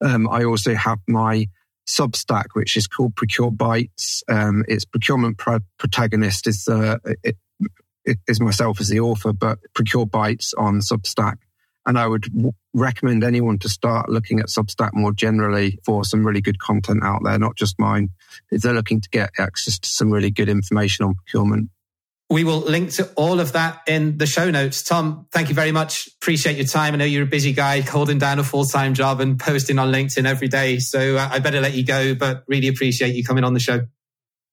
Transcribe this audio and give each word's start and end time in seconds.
Um, 0.00 0.28
I 0.28 0.44
also 0.44 0.74
have 0.74 0.98
my 1.08 1.46
Substack, 1.88 2.46
which 2.54 2.76
is 2.76 2.86
called 2.86 3.14
Procure 3.14 3.50
Bytes. 3.50 4.22
Um, 4.28 4.64
it's 4.66 4.84
procurement 4.84 5.38
pro- 5.38 5.60
protagonist 5.78 6.46
is 6.46 6.66
uh, 6.68 6.98
it, 7.22 7.36
is 8.26 8.40
myself 8.40 8.80
as 8.80 8.88
the 8.88 9.00
author, 9.00 9.32
but 9.32 9.58
Procure 9.74 10.06
Bytes 10.06 10.52
on 10.56 10.80
Substack. 10.80 11.36
And 11.86 11.96
I 11.98 12.08
would 12.08 12.22
w- 12.22 12.52
recommend 12.74 13.22
anyone 13.22 13.58
to 13.60 13.68
start 13.68 14.08
looking 14.08 14.40
at 14.40 14.46
Substack 14.46 14.90
more 14.94 15.12
generally 15.12 15.78
for 15.84 16.04
some 16.04 16.26
really 16.26 16.40
good 16.40 16.58
content 16.58 17.04
out 17.04 17.22
there, 17.24 17.38
not 17.38 17.56
just 17.56 17.78
mine, 17.78 18.10
if 18.50 18.62
they're 18.62 18.74
looking 18.74 19.00
to 19.00 19.08
get 19.10 19.30
access 19.38 19.78
to 19.78 19.88
some 19.88 20.10
really 20.10 20.32
good 20.32 20.48
information 20.48 21.04
on 21.04 21.14
procurement. 21.14 21.70
We 22.28 22.42
will 22.42 22.58
link 22.58 22.92
to 22.94 23.08
all 23.14 23.38
of 23.38 23.52
that 23.52 23.82
in 23.86 24.18
the 24.18 24.26
show 24.26 24.50
notes. 24.50 24.82
Tom, 24.82 25.26
thank 25.30 25.48
you 25.48 25.54
very 25.54 25.70
much. 25.70 26.08
Appreciate 26.20 26.56
your 26.56 26.66
time. 26.66 26.94
I 26.94 26.96
know 26.96 27.04
you're 27.04 27.22
a 27.22 27.26
busy 27.26 27.52
guy 27.52 27.80
holding 27.82 28.18
down 28.18 28.40
a 28.40 28.44
full 28.44 28.64
time 28.64 28.94
job 28.94 29.20
and 29.20 29.38
posting 29.38 29.78
on 29.78 29.92
LinkedIn 29.92 30.26
every 30.26 30.48
day. 30.48 30.80
So 30.80 31.16
uh, 31.16 31.28
I 31.30 31.38
better 31.38 31.60
let 31.60 31.74
you 31.74 31.84
go, 31.84 32.16
but 32.16 32.42
really 32.48 32.66
appreciate 32.66 33.14
you 33.14 33.22
coming 33.22 33.44
on 33.44 33.54
the 33.54 33.60
show. 33.60 33.86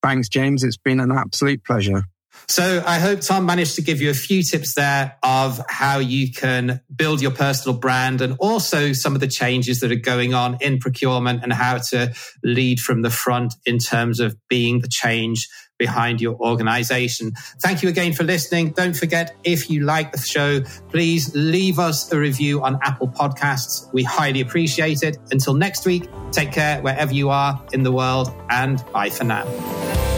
Thanks, 0.04 0.30
James. 0.30 0.64
It's 0.64 0.78
been 0.78 1.00
an 1.00 1.12
absolute 1.12 1.64
pleasure. 1.64 2.04
So 2.48 2.84
I 2.86 3.00
hope 3.00 3.22
Tom 3.22 3.46
managed 3.46 3.76
to 3.76 3.82
give 3.82 4.02
you 4.02 4.10
a 4.10 4.14
few 4.14 4.44
tips 4.44 4.74
there 4.76 5.18
of 5.24 5.62
how 5.70 6.00
you 6.00 6.32
can 6.32 6.82
build 6.94 7.22
your 7.22 7.32
personal 7.32 7.78
brand 7.78 8.22
and 8.22 8.36
also 8.40 8.94
some 8.94 9.16
of 9.16 9.22
the 9.22 9.28
changes 9.28 9.80
that 9.80 9.92
are 9.92 9.96
going 9.96 10.34
on 10.34 10.58
in 10.60 10.80
procurement 10.80 11.42
and 11.44 11.54
how 11.54 11.78
to 11.90 12.14
lead 12.44 12.80
from 12.80 13.02
the 13.02 13.10
front 13.10 13.56
in 13.66 13.80
terms 13.80 14.20
of 14.20 14.36
being 14.50 14.82
the 14.82 14.90
change 14.90 15.48
behind 15.80 16.22
your 16.22 16.36
organization. 16.36 17.32
Thank 17.60 17.82
you 17.84 17.90
again 17.90 18.14
for 18.14 18.24
listening. 18.24 18.72
Don't 18.72 18.96
forget, 18.96 19.36
if 19.44 19.70
you 19.70 19.82
like 19.84 20.12
the 20.12 20.20
show, 20.20 20.62
please 20.90 21.34
leave 21.36 21.80
us 21.80 22.12
a 22.12 22.20
review 22.20 22.64
on 22.64 22.80
Apple 22.84 23.08
Podcasts. 23.08 23.92
We 23.94 24.04
highly 24.04 24.42
appreciate 24.42 25.04
it. 25.04 25.18
Until 25.32 25.56
next 25.56 25.86
week, 25.86 26.08
take 26.32 26.52
care 26.52 26.82
wherever 26.82 27.14
you 27.14 27.30
are 27.30 27.62
in 27.74 27.84
the 27.84 27.92
world 27.92 28.34
and 28.50 28.84
bye 28.94 29.10
for 29.10 29.24
now. 29.24 30.13